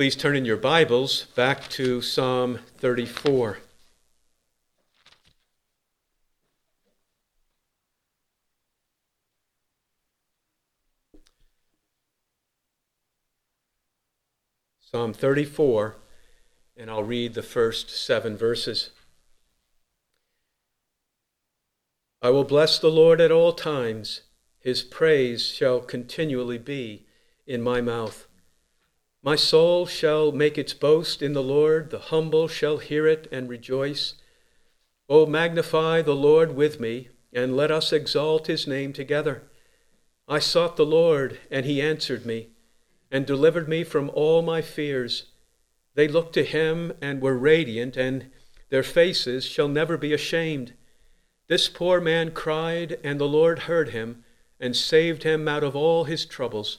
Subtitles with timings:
[0.00, 3.58] Please turn in your Bibles back to Psalm 34.
[14.80, 15.96] Psalm 34,
[16.78, 18.92] and I'll read the first seven verses.
[22.22, 24.22] I will bless the Lord at all times.
[24.60, 27.04] His praise shall continually be
[27.46, 28.26] in my mouth.
[29.22, 33.50] My soul shall make its boast in the Lord, the humble shall hear it and
[33.50, 34.14] rejoice.
[35.10, 39.42] O magnify the Lord with me, and let us exalt his name together.
[40.26, 42.48] I sought the Lord, and he answered me,
[43.10, 45.26] and delivered me from all my fears.
[45.94, 48.30] They looked to him and were radiant, and
[48.70, 50.72] their faces shall never be ashamed.
[51.46, 54.24] This poor man cried, and the Lord heard him,
[54.58, 56.78] and saved him out of all his troubles.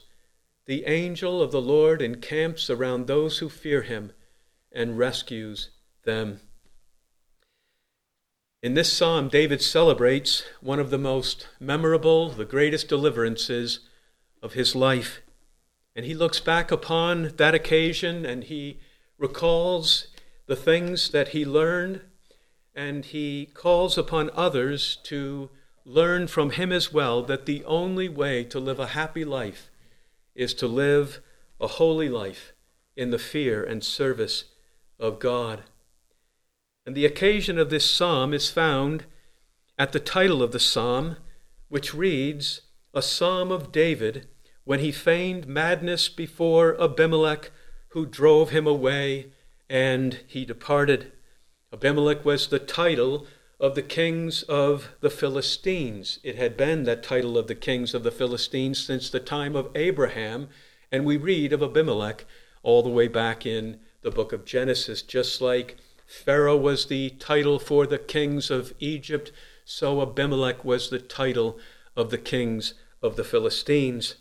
[0.66, 4.12] The angel of the Lord encamps around those who fear him
[4.70, 5.70] and rescues
[6.04, 6.40] them.
[8.62, 13.80] In this psalm, David celebrates one of the most memorable, the greatest deliverances
[14.40, 15.20] of his life.
[15.96, 18.78] And he looks back upon that occasion and he
[19.18, 20.06] recalls
[20.46, 22.02] the things that he learned,
[22.74, 25.50] and he calls upon others to
[25.84, 29.71] learn from him as well that the only way to live a happy life
[30.34, 31.20] is to live
[31.60, 32.52] a holy life
[32.96, 34.44] in the fear and service
[34.98, 35.64] of God.
[36.84, 39.04] And the occasion of this psalm is found
[39.78, 41.16] at the title of the psalm,
[41.68, 44.28] which reads, A Psalm of David
[44.64, 47.50] when he feigned madness before Abimelech,
[47.88, 49.32] who drove him away,
[49.68, 51.12] and he departed.
[51.72, 53.26] Abimelech was the title
[53.62, 56.18] of the kings of the Philistines.
[56.24, 59.70] It had been that title of the kings of the Philistines since the time of
[59.76, 60.48] Abraham,
[60.90, 62.24] and we read of Abimelech
[62.64, 65.00] all the way back in the book of Genesis.
[65.00, 69.30] Just like Pharaoh was the title for the kings of Egypt,
[69.64, 71.56] so Abimelech was the title
[71.94, 74.16] of the kings of the Philistines.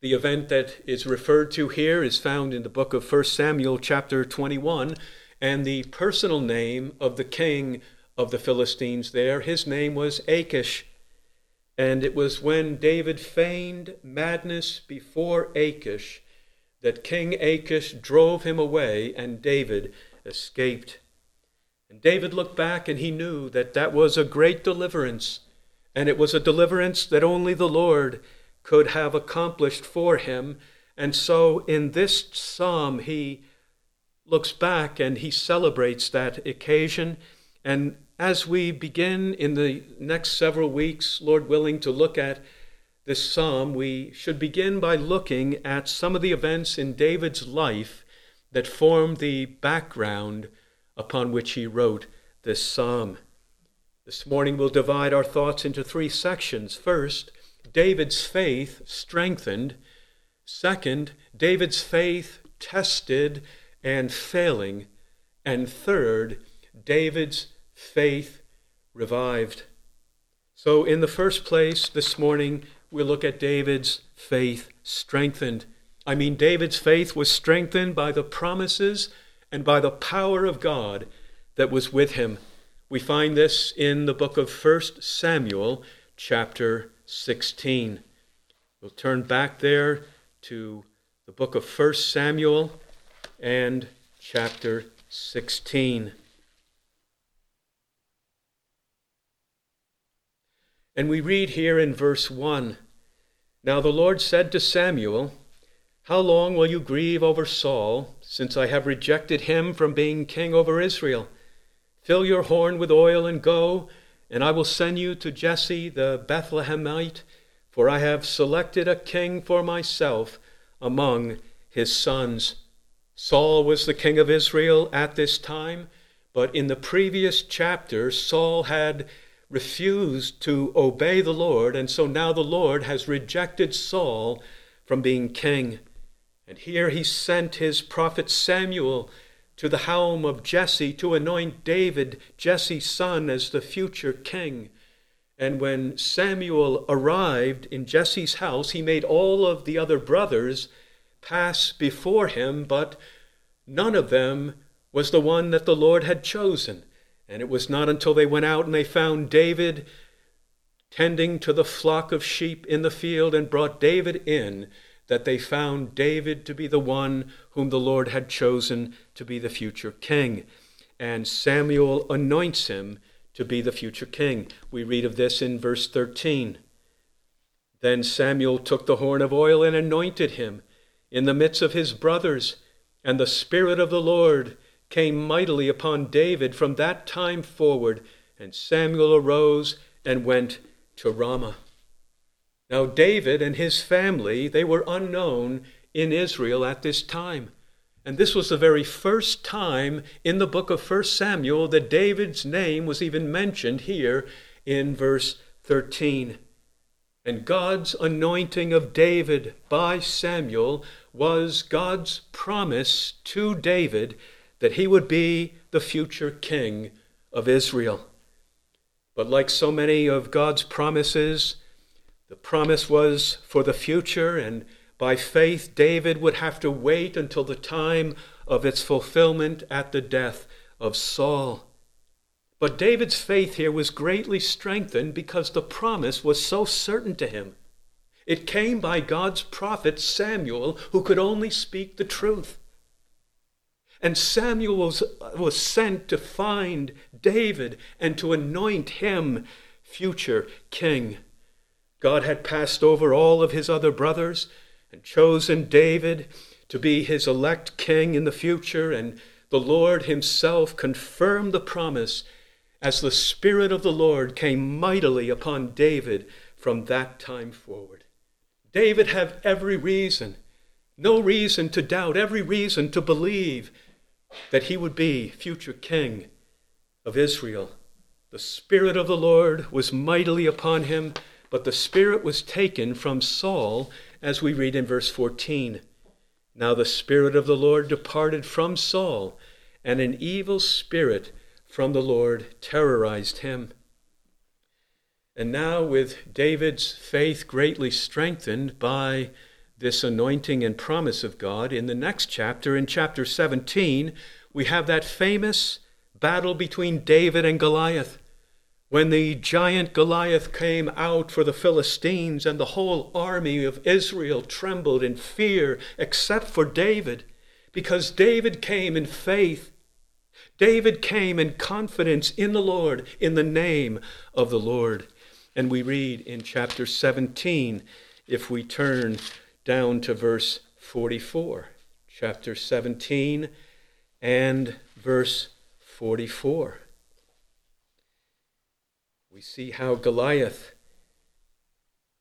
[0.00, 3.78] The event that is referred to here is found in the book of 1 Samuel,
[3.78, 4.96] chapter 21,
[5.40, 7.82] and the personal name of the king
[8.16, 9.40] of the Philistines there.
[9.40, 10.86] His name was Achish.
[11.78, 16.22] And it was when David feigned madness before Achish
[16.80, 19.92] that King Achish drove him away and David
[20.24, 21.00] escaped.
[21.90, 25.40] And David looked back and he knew that that was a great deliverance.
[25.94, 28.22] And it was a deliverance that only the Lord
[28.62, 30.58] could have accomplished for him.
[30.96, 33.42] And so in this psalm, he
[34.24, 37.18] looks back and he celebrates that occasion.
[37.64, 42.40] And as we begin in the next several weeks, Lord willing, to look at
[43.04, 48.04] this psalm, we should begin by looking at some of the events in David's life
[48.52, 50.48] that form the background
[50.96, 52.06] upon which he wrote
[52.42, 53.18] this psalm.
[54.06, 56.74] This morning we'll divide our thoughts into three sections.
[56.74, 57.30] First,
[57.72, 59.74] David's faith strengthened.
[60.44, 63.42] Second, David's faith tested
[63.82, 64.86] and failing.
[65.44, 66.42] And third,
[66.84, 67.48] David's
[67.86, 68.42] faith
[68.92, 69.62] revived.
[70.54, 75.66] So, in the first place, this morning, we look at David's faith strengthened.
[76.06, 79.10] I mean, David's faith was strengthened by the promises
[79.50, 81.06] and by the power of God
[81.56, 82.38] that was with him.
[82.88, 85.82] We find this in the book of 1 Samuel,
[86.16, 88.00] chapter 16.
[88.80, 90.04] We'll turn back there
[90.42, 90.84] to
[91.26, 92.72] the book of 1 Samuel
[93.40, 93.88] and
[94.20, 96.12] chapter 16.
[100.98, 102.78] And we read here in verse 1
[103.62, 105.34] Now the Lord said to Samuel,
[106.04, 110.54] How long will you grieve over Saul, since I have rejected him from being king
[110.54, 111.28] over Israel?
[112.00, 113.90] Fill your horn with oil and go,
[114.30, 117.24] and I will send you to Jesse the Bethlehemite,
[117.68, 120.38] for I have selected a king for myself
[120.80, 122.54] among his sons.
[123.14, 125.88] Saul was the king of Israel at this time,
[126.32, 129.06] but in the previous chapter, Saul had
[129.48, 134.42] refused to obey the Lord, and so now the Lord has rejected Saul
[134.84, 135.78] from being king.
[136.48, 139.10] And here he sent his prophet Samuel
[139.56, 144.68] to the home of Jesse to anoint David, Jesse's son, as the future king.
[145.38, 150.68] And when Samuel arrived in Jesse's house, he made all of the other brothers
[151.20, 152.96] pass before him, but
[153.66, 154.54] none of them
[154.92, 156.84] was the one that the Lord had chosen.
[157.28, 159.86] And it was not until they went out and they found David
[160.90, 164.68] tending to the flock of sheep in the field and brought David in
[165.08, 169.38] that they found David to be the one whom the Lord had chosen to be
[169.38, 170.44] the future king.
[170.98, 172.98] And Samuel anoints him
[173.34, 174.48] to be the future king.
[174.70, 176.58] We read of this in verse 13.
[177.80, 180.62] Then Samuel took the horn of oil and anointed him
[181.10, 182.56] in the midst of his brothers,
[183.04, 184.56] and the Spirit of the Lord
[184.90, 188.04] came mightily upon David from that time forward.
[188.38, 190.60] And Samuel arose and went
[190.96, 191.56] to Ramah.
[192.68, 195.62] Now, David and his family, they were unknown
[195.94, 197.52] in Israel at this time.
[198.04, 202.44] And this was the very first time in the book of 1 Samuel that David's
[202.44, 204.26] name was even mentioned here
[204.64, 206.38] in verse 13.
[207.24, 214.16] And God's anointing of David by Samuel was God's promise to David
[214.58, 216.90] that he would be the future king
[217.32, 218.06] of Israel.
[219.14, 221.56] But like so many of God's promises,
[222.28, 224.64] the promise was for the future, and
[224.98, 228.14] by faith, David would have to wait until the time
[228.46, 230.46] of its fulfillment at the death
[230.80, 231.66] of Saul.
[232.58, 237.56] But David's faith here was greatly strengthened because the promise was so certain to him.
[238.26, 242.58] It came by God's prophet Samuel, who could only speak the truth.
[244.02, 245.02] And Samuel was,
[245.36, 249.46] was sent to find David and to anoint him
[249.82, 251.18] future king.
[252.00, 254.48] God had passed over all of his other brothers
[254.92, 256.28] and chosen David
[256.68, 259.20] to be his elect king in the future, and
[259.50, 262.24] the Lord himself confirmed the promise
[262.82, 266.26] as the Spirit of the Lord came mightily upon David
[266.56, 268.04] from that time forward.
[268.72, 270.36] David had every reason,
[270.98, 273.70] no reason to doubt, every reason to believe
[274.50, 276.26] that he would be future king
[277.04, 277.72] of Israel.
[278.30, 281.14] The Spirit of the Lord was mightily upon him
[281.50, 283.90] but the Spirit was taken from Saul,
[284.20, 285.80] as we read in verse 14.
[286.54, 289.38] Now the Spirit of the Lord departed from Saul,
[289.84, 291.32] and an evil spirit
[291.66, 293.72] from the Lord terrorized him.
[295.36, 299.30] And now, with David's faith greatly strengthened by
[299.78, 304.12] this anointing and promise of God, in the next chapter, in chapter 17,
[304.52, 305.80] we have that famous
[306.18, 308.18] battle between David and Goliath.
[308.88, 314.40] When the giant Goliath came out for the Philistines, and the whole army of Israel
[314.40, 317.24] trembled in fear, except for David,
[317.72, 319.72] because David came in faith.
[320.56, 324.00] David came in confidence in the Lord, in the name
[324.32, 325.08] of the Lord.
[325.54, 327.82] And we read in chapter 17,
[328.26, 329.18] if we turn
[329.66, 331.68] down to verse 44.
[332.08, 333.50] Chapter 17
[334.22, 336.80] and verse 44
[339.36, 340.72] we see how Goliath,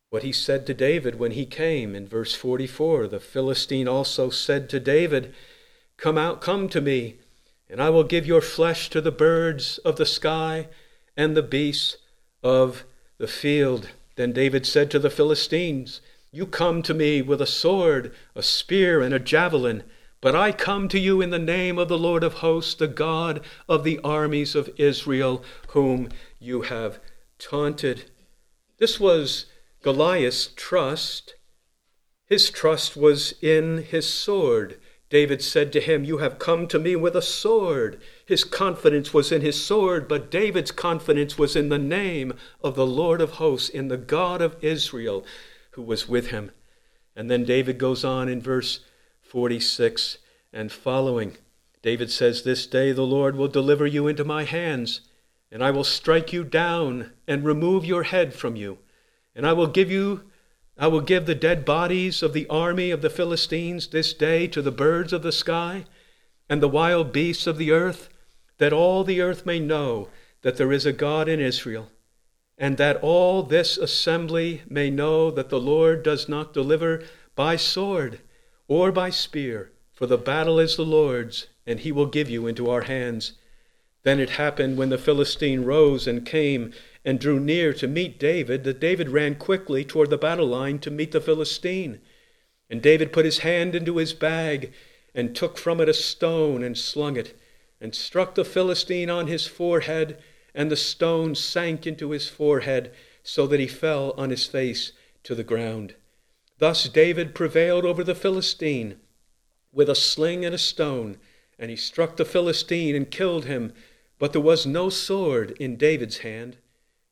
[0.09, 3.07] what he said to David when he came in verse 44.
[3.07, 5.33] The Philistine also said to David,
[5.95, 7.15] Come out, come to me,
[7.69, 10.67] and I will give your flesh to the birds of the sky
[11.15, 11.95] and the beasts
[12.43, 12.83] of
[13.17, 13.91] the field.
[14.17, 16.01] Then David said to the Philistines,
[16.35, 19.83] You come to me with a sword, a spear, and a javelin.
[20.19, 23.39] But I come to you in the name of the Lord of hosts, the God
[23.69, 26.99] of the armies of Israel, whom you have
[27.39, 28.11] taunted.
[28.79, 29.45] This was
[29.81, 31.35] Goliath's trust.
[32.25, 34.77] His trust was in his sword.
[35.09, 37.97] David said to him, You have come to me with a sword.
[38.25, 42.85] His confidence was in his sword, but David's confidence was in the name of the
[42.85, 45.25] Lord of hosts, in the God of Israel
[45.75, 46.51] who was with him.
[47.15, 48.81] And then David goes on in verse
[49.21, 50.17] 46
[50.51, 51.37] and following.
[51.81, 55.01] David says, This day the Lord will deliver you into my hands,
[55.51, 58.79] and I will strike you down and remove your head from you.
[59.35, 60.23] And I will give you
[60.77, 64.61] I will give the dead bodies of the army of the Philistines this day to
[64.61, 65.85] the birds of the sky
[66.49, 68.09] and the wild beasts of the earth,
[68.57, 70.09] that all the earth may know
[70.41, 71.91] that there is a God in Israel,
[72.57, 77.03] and that all this assembly may know that the Lord does not deliver
[77.35, 78.19] by sword
[78.67, 82.69] or by spear, for the battle is the Lord's, and he will give you into
[82.69, 83.33] our hands.
[84.03, 88.63] Then it happened when the Philistine rose and came and drew near to meet David,
[88.63, 91.99] that David ran quickly toward the battle line to meet the Philistine.
[92.69, 94.73] And David put his hand into his bag
[95.13, 97.39] and took from it a stone and slung it,
[97.81, 100.21] and struck the Philistine on his forehead,
[100.55, 104.93] and the stone sank into his forehead, so that he fell on his face
[105.23, 105.95] to the ground.
[106.57, 108.99] Thus David prevailed over the Philistine
[109.73, 111.17] with a sling and a stone,
[111.59, 113.73] and he struck the Philistine and killed him,
[114.17, 116.57] but there was no sword in David's hand.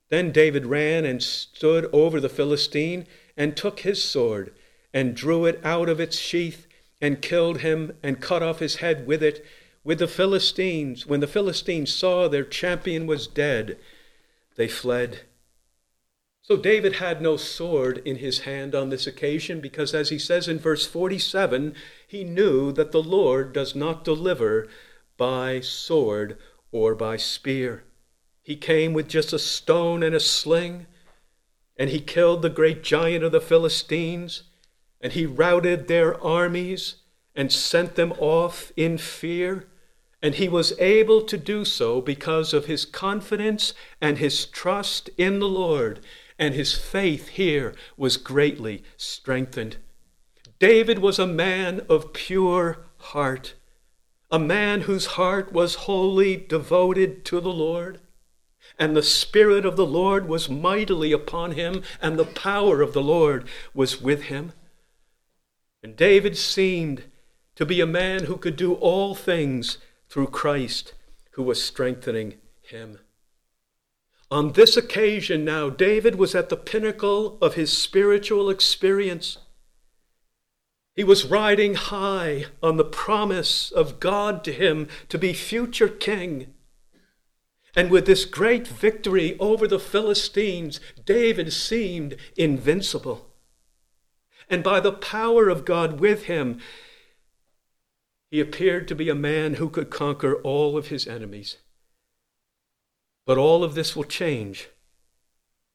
[0.08, 4.54] Then David ran and stood over the Philistine and took his sword
[4.92, 6.66] and drew it out of its sheath
[7.00, 9.44] and killed him and cut off his head with it.
[9.84, 13.78] With the Philistines, when the Philistines saw their champion was dead,
[14.56, 15.20] they fled.
[16.40, 20.48] So David had no sword in his hand on this occasion because, as he says
[20.48, 21.74] in verse 47,
[22.06, 24.68] he knew that the Lord does not deliver
[25.18, 26.38] by sword
[26.72, 27.84] or by spear.
[28.42, 30.86] He came with just a stone and a sling,
[31.78, 34.44] and he killed the great giant of the Philistines,
[35.00, 36.96] and he routed their armies
[37.34, 39.66] and sent them off in fear.
[40.24, 45.38] And he was able to do so because of his confidence and his trust in
[45.38, 46.00] the Lord,
[46.38, 49.76] and his faith here was greatly strengthened.
[50.58, 53.52] David was a man of pure heart,
[54.30, 58.00] a man whose heart was wholly devoted to the Lord.
[58.78, 63.02] And the Spirit of the Lord was mightily upon him, and the power of the
[63.02, 64.52] Lord was with him.
[65.82, 67.04] And David seemed
[67.56, 69.76] to be a man who could do all things
[70.14, 70.94] through Christ
[71.32, 73.00] who was strengthening him.
[74.30, 79.38] On this occasion now, David was at the pinnacle of his spiritual experience.
[80.94, 86.54] He was riding high on the promise of God to him to be future king.
[87.74, 93.32] And with this great victory over the Philistines, David seemed invincible.
[94.48, 96.60] And by the power of God with him,
[98.30, 101.58] he appeared to be a man who could conquer all of his enemies.
[103.26, 104.68] But all of this will change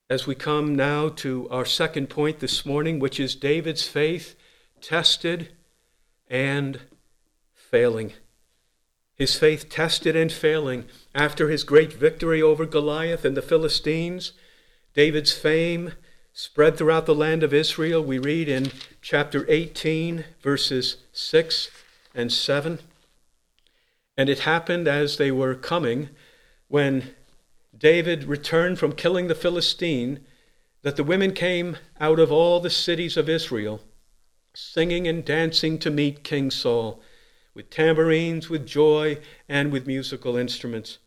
[0.10, 4.36] as we come now to our second point this morning, which is David's faith
[4.82, 5.50] tested
[6.28, 6.82] and
[7.54, 8.14] failing
[9.20, 10.86] his faith tested and failing.
[11.14, 14.32] After his great victory over Goliath and the Philistines,
[14.94, 15.92] David's fame
[16.32, 18.02] spread throughout the land of Israel.
[18.02, 21.70] We read in chapter 18, verses 6
[22.14, 22.80] and 7.
[24.18, 26.10] And it happened as they were coming,
[26.68, 27.16] when
[27.78, 30.26] David returned from killing the Philistine,
[30.82, 33.82] that the women came out of all the cities of Israel,
[34.54, 37.02] singing and dancing to meet King Saul
[37.54, 41.00] with tambourines, with joy, and with musical instruments.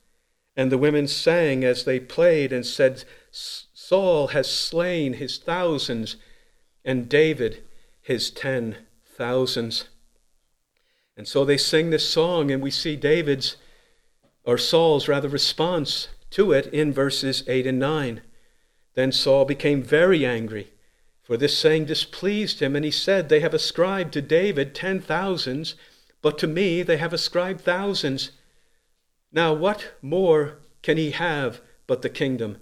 [0.54, 6.16] And the women sang as they played and said, Saul has slain his thousands,
[6.84, 7.64] and David
[8.02, 8.76] his ten
[9.16, 9.88] thousands.
[11.16, 13.56] And so they sing this song, and we see David's,
[14.44, 18.22] or Saul's rather, response to it in verses 8 and 9.
[18.94, 20.72] Then Saul became very angry,
[21.22, 25.74] for this saying displeased him, and he said, They have ascribed to David ten thousands
[26.22, 28.30] but to me they have ascribed thousands.
[29.32, 32.58] Now what more can he have but the kingdom?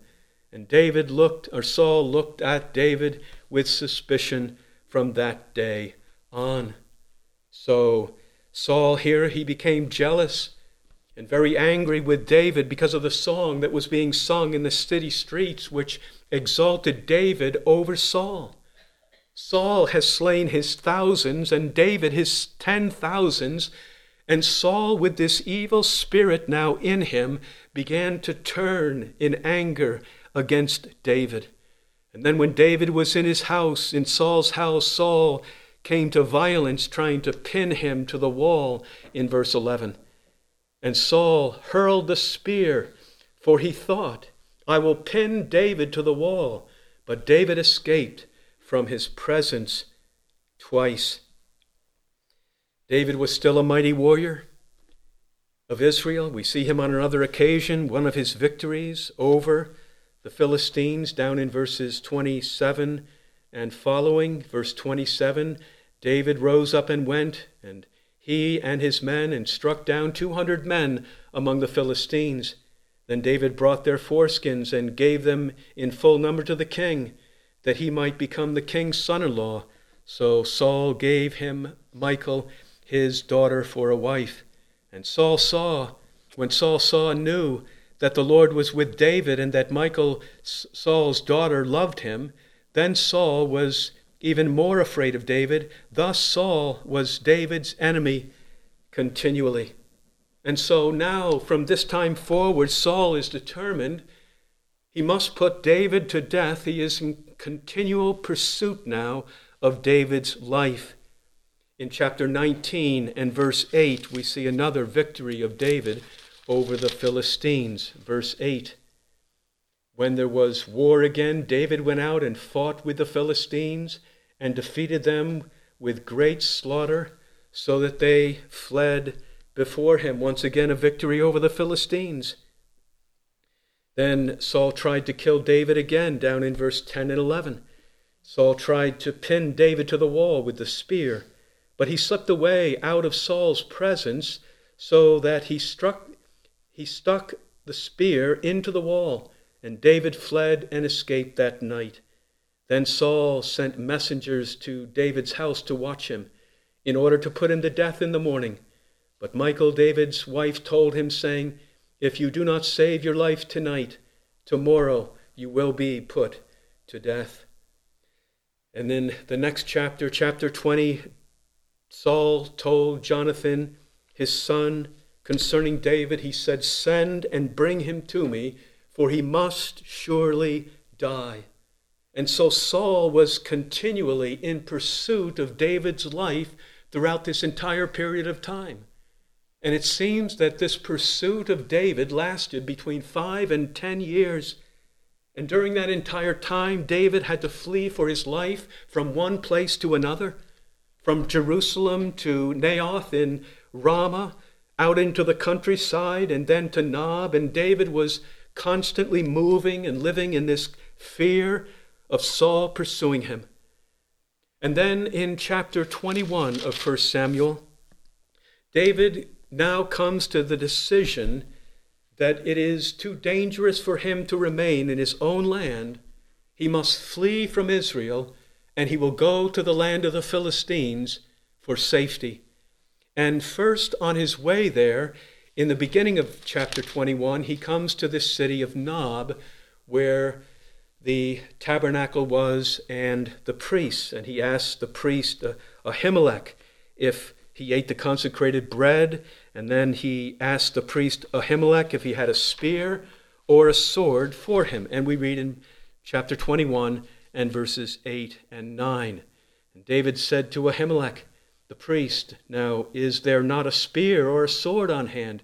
[0.51, 5.95] And David looked, or Saul looked at David with suspicion from that day
[6.33, 6.75] on.
[7.51, 8.17] So
[8.53, 10.51] Saul here, he became jealous
[11.17, 14.71] and very angry with David because of the song that was being sung in the
[14.71, 18.57] city streets, which exalted David over Saul.
[19.35, 23.71] Saul has slain his thousands and David his ten thousands.
[24.29, 27.41] And Saul, with this evil spirit now in him,
[27.75, 30.01] began to turn in anger
[30.35, 31.49] against David.
[32.13, 35.43] And then, when David was in his house, in Saul's house, Saul
[35.83, 38.85] came to violence, trying to pin him to the wall
[39.15, 39.97] in verse 11.
[40.83, 42.93] And Saul hurled the spear,
[43.41, 44.31] for he thought,
[44.67, 46.69] I will pin David to the wall.
[47.07, 48.27] But David escaped
[48.59, 49.87] from his presence
[50.59, 51.21] twice.
[52.89, 54.45] David was still a mighty warrior
[55.69, 56.31] of Israel.
[56.31, 59.75] We see him on another occasion, one of his victories over
[60.23, 63.07] the Philistines, down in verses 27
[63.53, 64.43] and following.
[64.43, 65.59] Verse 27
[66.01, 67.87] David rose up and went, and
[68.19, 72.55] he and his men, and struck down 200 men among the Philistines.
[73.07, 77.15] Then David brought their foreskins and gave them in full number to the king
[77.63, 79.65] that he might become the king's son in law.
[80.05, 82.49] So Saul gave him Michal,
[82.85, 84.45] his daughter, for a wife.
[84.93, 85.95] And Saul saw,
[86.37, 87.63] when Saul saw knew
[87.99, 92.33] that the Lord was with David and that Michal, Saul's daughter, loved him,
[92.73, 95.71] then Saul was even more afraid of David.
[95.91, 98.31] Thus Saul was David's enemy
[98.91, 99.75] continually.
[100.45, 104.03] And so now, from this time forward, Saul is determined
[104.93, 106.65] he must put David to death.
[106.65, 109.25] He is in continual pursuit now
[109.63, 110.95] of David's life.
[111.79, 116.03] In chapter 19 and verse 8, we see another victory of David
[116.49, 117.93] over the Philistines.
[118.05, 118.75] Verse 8
[120.01, 123.99] When there was war again, David went out and fought with the Philistines,
[124.41, 127.19] and defeated them with great slaughter,
[127.53, 129.23] so that they fled
[129.55, 130.19] before him.
[130.19, 132.37] Once again, a victory over the Philistines.
[133.95, 137.63] Then Saul tried to kill David again, down in verse 10 and 11.
[138.23, 141.27] Saul tried to pin David to the wall with the spear,
[141.77, 144.39] but he slipped away out of Saul's presence
[144.79, 146.09] so that he struck
[146.71, 147.35] he stuck
[147.67, 149.31] the spear into the wall,
[149.63, 152.01] and David fled and escaped that night.
[152.69, 156.31] Then Saul sent messengers to David's house to watch him,
[156.85, 158.59] in order to put him to death in the morning.
[159.19, 161.59] But Michal, David's wife, told him, saying,
[162.01, 163.99] If you do not save your life tonight,
[164.47, 166.41] tomorrow you will be put
[166.87, 167.45] to death.
[168.73, 171.03] And then the next chapter, chapter 20,
[171.89, 173.77] Saul told Jonathan,
[174.15, 178.57] his son, concerning David, he said, Send and bring him to me,
[178.91, 181.45] for he must surely die.
[182.13, 186.55] And so Saul was continually in pursuit of David's life
[186.91, 188.87] throughout this entire period of time.
[189.63, 194.57] And it seems that this pursuit of David lasted between five and ten years.
[195.37, 199.77] And during that entire time, David had to flee for his life from one place
[199.79, 200.37] to another,
[201.03, 204.35] from Jerusalem to Naioth in Ramah,
[204.79, 207.35] out into the countryside, and then to Nob.
[207.35, 208.21] And David was
[208.55, 211.67] constantly moving and living in this fear
[212.09, 213.45] of Saul pursuing him.
[214.63, 217.63] And then in chapter 21 of 1 Samuel,
[218.73, 221.45] David now comes to the decision
[222.19, 225.99] that it is too dangerous for him to remain in his own land.
[226.55, 228.35] He must flee from Israel,
[228.77, 231.21] and he will go to the land of the Philistines
[231.63, 232.43] for safety.
[233.17, 235.15] And first, on his way there,
[235.61, 239.37] in the beginning of chapter 21, he comes to this city of Nob,
[239.85, 240.41] where
[241.03, 244.11] the tabernacle was and the priests.
[244.11, 245.53] And he asks the priest uh,
[245.85, 246.55] Ahimelech
[246.97, 249.23] if he ate the consecrated bread,
[249.55, 253.05] and then he asked the priest Ahimelech if he had a spear
[253.47, 254.89] or a sword for him.
[254.91, 255.61] And we read in
[256.03, 259.21] chapter 21 and verses 8 and 9.
[259.75, 261.25] And David said to Ahimelech,
[261.69, 265.43] the priest, Now is there not a spear or a sword on hand?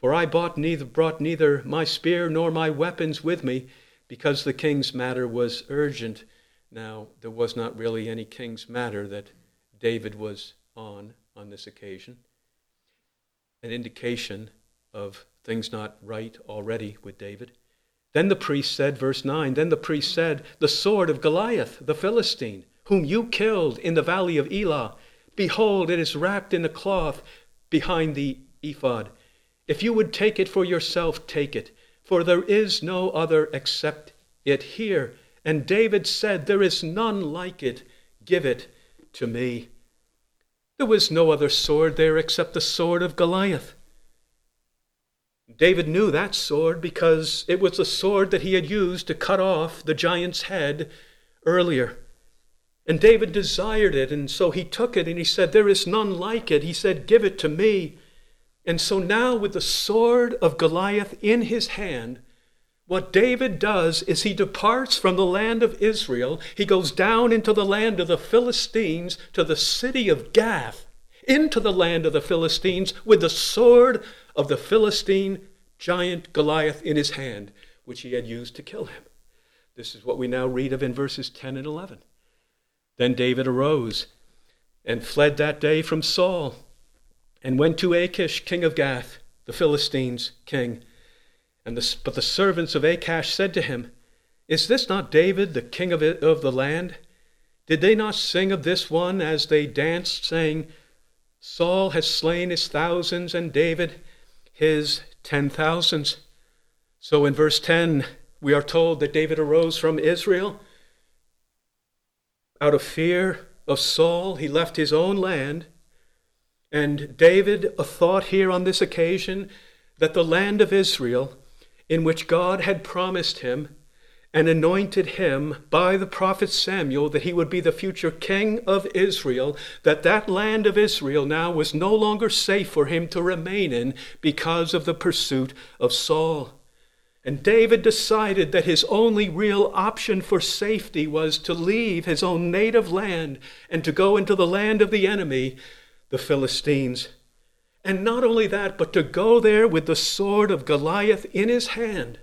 [0.00, 3.68] For I bought neither, brought neither my spear nor my weapons with me,
[4.08, 6.24] because the king's matter was urgent.
[6.70, 9.32] Now, there was not really any king's matter that
[9.78, 12.18] David was on on this occasion,
[13.62, 14.50] an indication
[14.94, 17.52] of things not right already with David.
[18.12, 21.94] Then the priest said, verse 9, then the priest said, The sword of Goliath, the
[21.94, 24.96] Philistine, whom you killed in the valley of Elah,
[25.36, 27.22] behold, it is wrapped in a cloth
[27.68, 29.10] behind the ephod.
[29.70, 31.70] If you would take it for yourself, take it,
[32.02, 34.12] for there is no other except
[34.44, 35.14] it here.
[35.44, 37.84] And David said, There is none like it.
[38.24, 38.66] Give it
[39.12, 39.68] to me.
[40.76, 43.74] There was no other sword there except the sword of Goliath.
[45.56, 49.38] David knew that sword because it was the sword that he had used to cut
[49.38, 50.90] off the giant's head
[51.46, 51.96] earlier.
[52.88, 56.18] And David desired it, and so he took it and he said, There is none
[56.18, 56.64] like it.
[56.64, 57.99] He said, Give it to me.
[58.64, 62.20] And so now, with the sword of Goliath in his hand,
[62.86, 66.40] what David does is he departs from the land of Israel.
[66.56, 70.86] He goes down into the land of the Philistines to the city of Gath,
[71.26, 74.02] into the land of the Philistines with the sword
[74.34, 75.46] of the Philistine
[75.78, 77.52] giant Goliath in his hand,
[77.84, 79.04] which he had used to kill him.
[79.76, 82.02] This is what we now read of in verses 10 and 11.
[82.98, 84.08] Then David arose
[84.84, 86.56] and fled that day from Saul
[87.42, 90.82] and went to Achish, king of Gath, the Philistines' king.
[91.64, 93.92] And the, but the servants of Achish said to him,
[94.48, 96.96] Is this not David, the king of, it, of the land?
[97.66, 100.66] Did they not sing of this one as they danced, saying,
[101.38, 104.00] Saul has slain his thousands and David
[104.52, 106.18] his ten thousands?
[106.98, 108.04] So in verse 10,
[108.40, 110.60] we are told that David arose from Israel.
[112.60, 115.66] Out of fear of Saul, he left his own land.
[116.72, 119.50] And David, thought here on this occasion
[119.98, 121.36] that the land of Israel
[121.88, 123.74] in which God had promised him
[124.32, 128.86] and anointed him by the prophet Samuel that he would be the future king of
[128.94, 133.72] Israel, that that land of Israel now was no longer safe for him to remain
[133.72, 136.52] in because of the pursuit of Saul.
[137.24, 142.52] And David decided that his only real option for safety was to leave his own
[142.52, 145.56] native land and to go into the land of the enemy,
[146.10, 147.08] the Philistines.
[147.84, 151.68] And not only that, but to go there with the sword of Goliath in his
[151.68, 152.18] hand.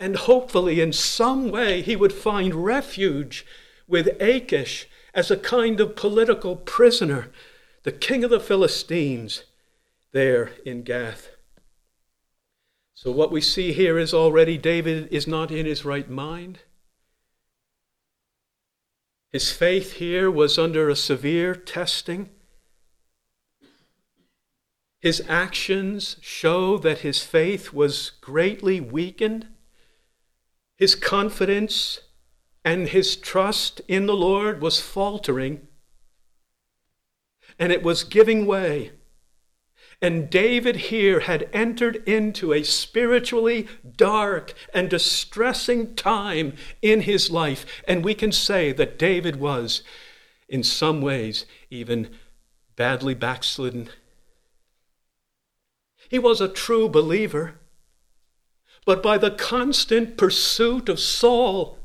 [0.00, 3.46] And hopefully, in some way, he would find refuge
[3.86, 7.30] with Achish as a kind of political prisoner,
[7.82, 9.44] the king of the Philistines,
[10.12, 11.30] there in Gath.
[12.94, 16.60] So, what we see here is already David is not in his right mind.
[19.30, 22.30] His faith here was under a severe testing.
[25.00, 29.46] His actions show that his faith was greatly weakened.
[30.76, 32.00] His confidence
[32.64, 35.68] and his trust in the Lord was faltering,
[37.58, 38.92] and it was giving way.
[40.00, 47.66] And David here had entered into a spiritually dark and distressing time in his life.
[47.88, 49.82] And we can say that David was,
[50.48, 52.10] in some ways, even
[52.76, 53.88] badly backslidden.
[56.08, 57.54] He was a true believer,
[58.84, 61.78] but by the constant pursuit of Saul,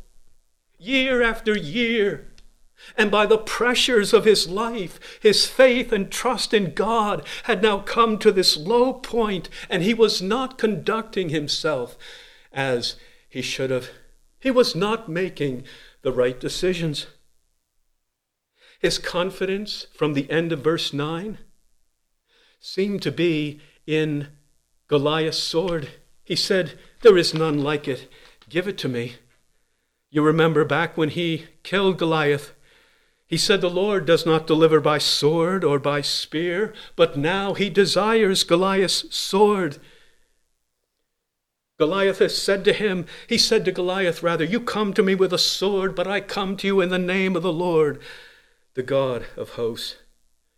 [0.78, 2.28] year after year,
[2.98, 7.80] and by the pressures of his life, his faith and trust in God had now
[7.80, 11.98] come to this low point, and he was not conducting himself
[12.52, 12.96] as
[13.30, 13.90] he should have.
[14.40, 15.64] He was not making
[16.02, 17.08] the right decisions.
[18.80, 21.38] His confidence from the end of verse 9
[22.60, 24.28] seemed to be in
[24.88, 25.90] Goliath's sword.
[26.24, 28.10] He said, There is none like it.
[28.50, 29.16] Give it to me.
[30.10, 32.54] You remember back when he killed Goliath,
[33.26, 37.70] he said, The Lord does not deliver by sword or by spear, but now he
[37.70, 39.80] desires Goliath's sword.
[41.80, 45.34] Goliath has said to him, he said to Goliath, rather, You come to me with
[45.34, 48.00] a sword, but I come to you in the name of the Lord,
[48.76, 49.96] the God of hosts.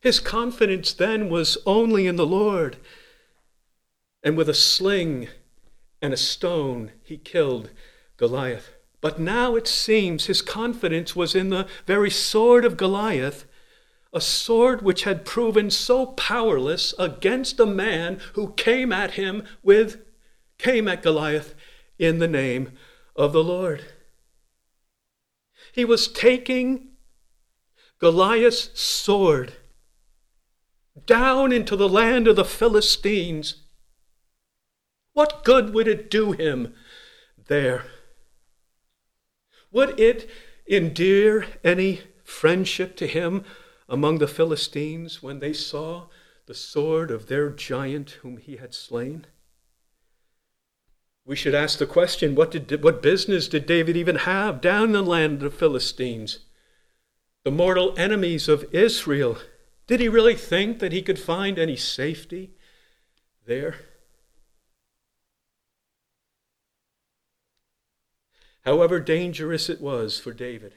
[0.01, 2.77] His confidence then was only in the Lord.
[4.25, 5.29] And with a sling
[6.01, 7.69] and a stone, he killed
[8.17, 8.71] Goliath.
[8.99, 13.45] But now it seems his confidence was in the very sword of Goliath,
[14.11, 20.01] a sword which had proven so powerless against a man who came at him with,
[20.57, 21.53] came at Goliath
[21.99, 22.71] in the name
[23.15, 23.85] of the Lord.
[25.71, 26.87] He was taking
[27.99, 29.53] Goliath's sword
[31.05, 33.64] down into the land of the Philistines.
[35.15, 36.73] What good would it do him
[37.47, 37.85] there?
[39.71, 40.29] Would it
[40.69, 43.45] endear any friendship to him
[43.87, 46.07] among the Philistines when they saw
[46.47, 49.25] the sword of their giant whom he had slain?
[51.23, 54.91] We should ask the question what, did, what business did David even have down in
[54.91, 56.39] the land of the Philistines?
[57.45, 59.37] The mortal enemies of Israel.
[59.87, 62.51] Did he really think that he could find any safety
[63.45, 63.75] there?
[68.65, 70.73] However dangerous it was for David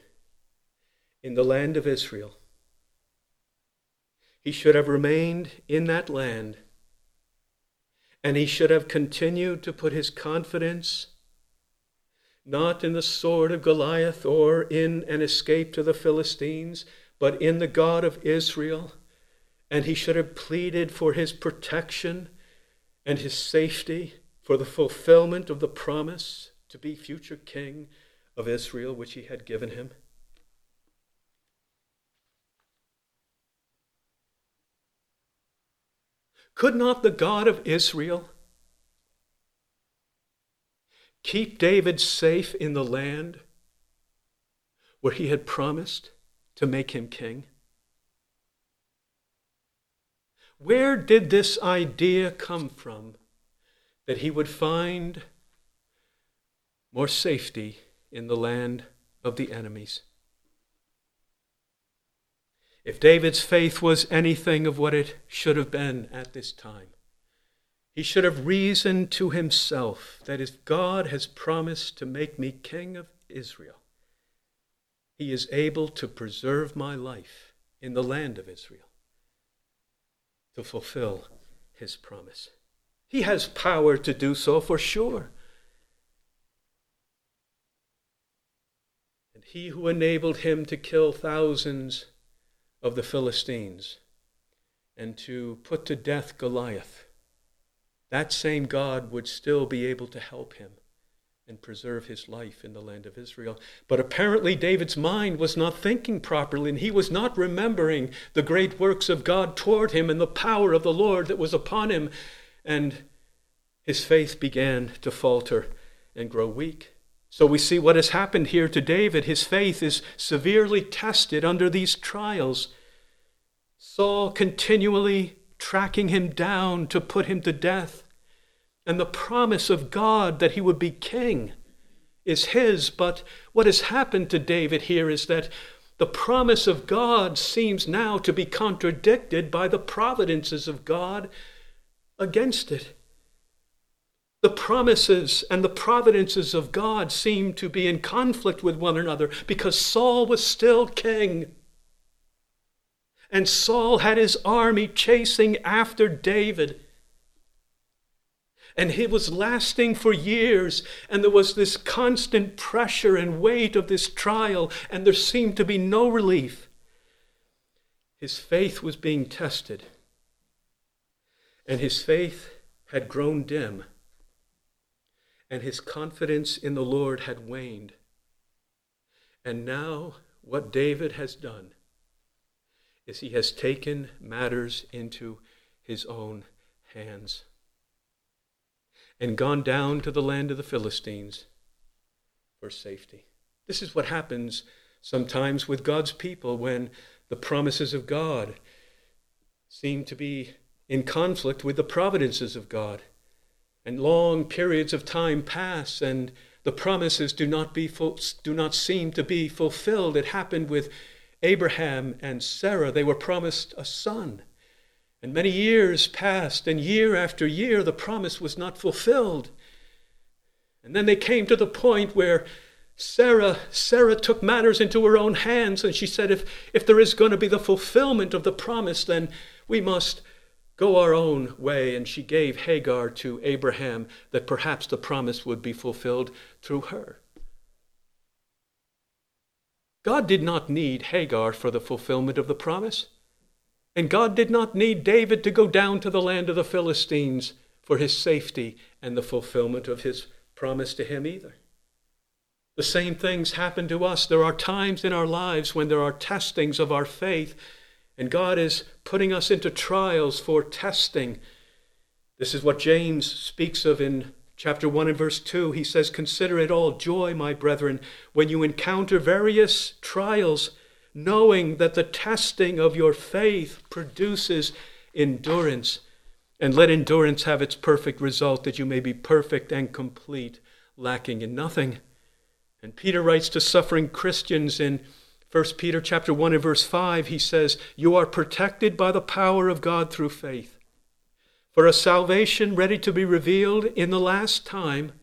[1.23, 2.37] in the land of Israel.
[4.41, 6.57] He should have remained in that land,
[8.23, 11.07] and he should have continued to put his confidence
[12.45, 16.85] not in the sword of Goliath or in an escape to the Philistines,
[17.19, 18.93] but in the God of Israel.
[19.69, 22.29] And he should have pleaded for his protection
[23.05, 27.87] and his safety for the fulfillment of the promise to be future king
[28.37, 29.91] of Israel, which he had given him.
[36.55, 38.29] Could not the God of Israel
[41.23, 43.39] keep David safe in the land
[45.01, 46.11] where he had promised
[46.55, 47.45] to make him king?
[50.57, 53.15] Where did this idea come from
[54.05, 55.23] that he would find
[56.91, 57.79] more safety
[58.11, 58.85] in the land
[59.23, 60.01] of the enemies.
[62.83, 66.87] If David's faith was anything of what it should have been at this time,
[67.93, 72.95] he should have reasoned to himself that if God has promised to make me king
[72.95, 73.75] of Israel,
[75.17, 78.87] he is able to preserve my life in the land of Israel
[80.55, 81.27] to fulfill
[81.73, 82.49] his promise.
[83.07, 85.31] He has power to do so for sure.
[89.51, 92.05] He who enabled him to kill thousands
[92.83, 93.97] of the Philistines
[94.95, 97.05] and to put to death Goliath,
[98.11, 100.73] that same God would still be able to help him
[101.47, 103.59] and preserve his life in the land of Israel.
[103.87, 108.79] But apparently, David's mind was not thinking properly, and he was not remembering the great
[108.79, 112.11] works of God toward him and the power of the Lord that was upon him.
[112.63, 113.05] And
[113.81, 115.69] his faith began to falter
[116.15, 116.93] and grow weak.
[117.29, 119.25] So we see what has happened here to David.
[119.25, 122.69] His faith is severely tested under these trials.
[123.77, 128.03] Saul continually tracking him down to put him to death.
[128.85, 131.53] And the promise of God that he would be king
[132.25, 132.89] is his.
[132.89, 135.49] But what has happened to David here is that
[135.99, 141.29] the promise of God seems now to be contradicted by the providences of God
[142.17, 142.98] against it.
[144.41, 149.29] The promises and the providences of God seem to be in conflict with one another
[149.47, 151.55] because Saul was still king.
[153.29, 156.79] And Saul had his army chasing after David.
[158.77, 163.87] And it was lasting for years, and there was this constant pressure and weight of
[163.87, 166.69] this trial, and there seemed to be no relief.
[168.21, 169.83] His faith was being tested,
[171.67, 172.49] and his faith
[172.91, 173.83] had grown dim
[175.49, 177.93] and his confidence in the Lord had waned.
[179.43, 181.73] And now, what David has done
[183.07, 185.39] is he has taken matters into
[185.81, 186.43] his own
[186.93, 187.45] hands
[189.19, 191.45] and gone down to the land of the Philistines
[192.59, 193.25] for safety.
[193.67, 194.63] This is what happens
[195.01, 196.89] sometimes with God's people when
[197.29, 198.55] the promises of God
[199.67, 200.55] seem to be
[200.87, 203.01] in conflict with the providences of God
[203.89, 207.89] and long periods of time pass and the promises do not, be
[208.43, 210.15] do not seem to be fulfilled.
[210.15, 210.89] It happened with
[211.41, 212.91] Abraham and Sarah.
[212.91, 214.43] They were promised a son.
[215.23, 219.49] And many years passed, and year after year, the promise was not fulfilled.
[220.83, 222.45] And then they came to the point where
[222.95, 227.15] Sarah, Sarah took matters into her own hands, and she said, if, if there is
[227.15, 229.29] going to be the fulfillment of the promise, then
[229.67, 230.21] we must
[230.79, 231.95] go our own way.
[231.95, 237.19] And she gave Hagar to Abraham that perhaps the promise would be fulfilled through her.
[240.03, 243.07] God did not need Hagar for the fulfillment of the promise.
[243.93, 247.53] And God did not need David to go down to the land of the Philistines
[247.81, 251.55] for his safety and the fulfillment of his promise to him either.
[252.77, 254.25] The same things happen to us.
[254.25, 257.53] There are times in our lives when there are testings of our faith
[258.19, 261.39] and God is putting us into trials for testing.
[262.37, 265.71] This is what James speaks of in chapter 1 and verse 2.
[265.71, 268.01] He says, Consider it all joy, my brethren,
[268.33, 270.71] when you encounter various trials,
[271.13, 274.73] knowing that the testing of your faith produces
[275.15, 276.01] endurance.
[276.59, 280.59] And let endurance have its perfect result, that you may be perfect and complete,
[280.97, 281.99] lacking in nothing.
[282.83, 284.99] And Peter writes to suffering Christians in
[285.51, 289.67] 1 Peter chapter 1 and verse 5, he says, You are protected by the power
[289.67, 290.77] of God through faith.
[291.71, 295.13] For a salvation ready to be revealed in the last time.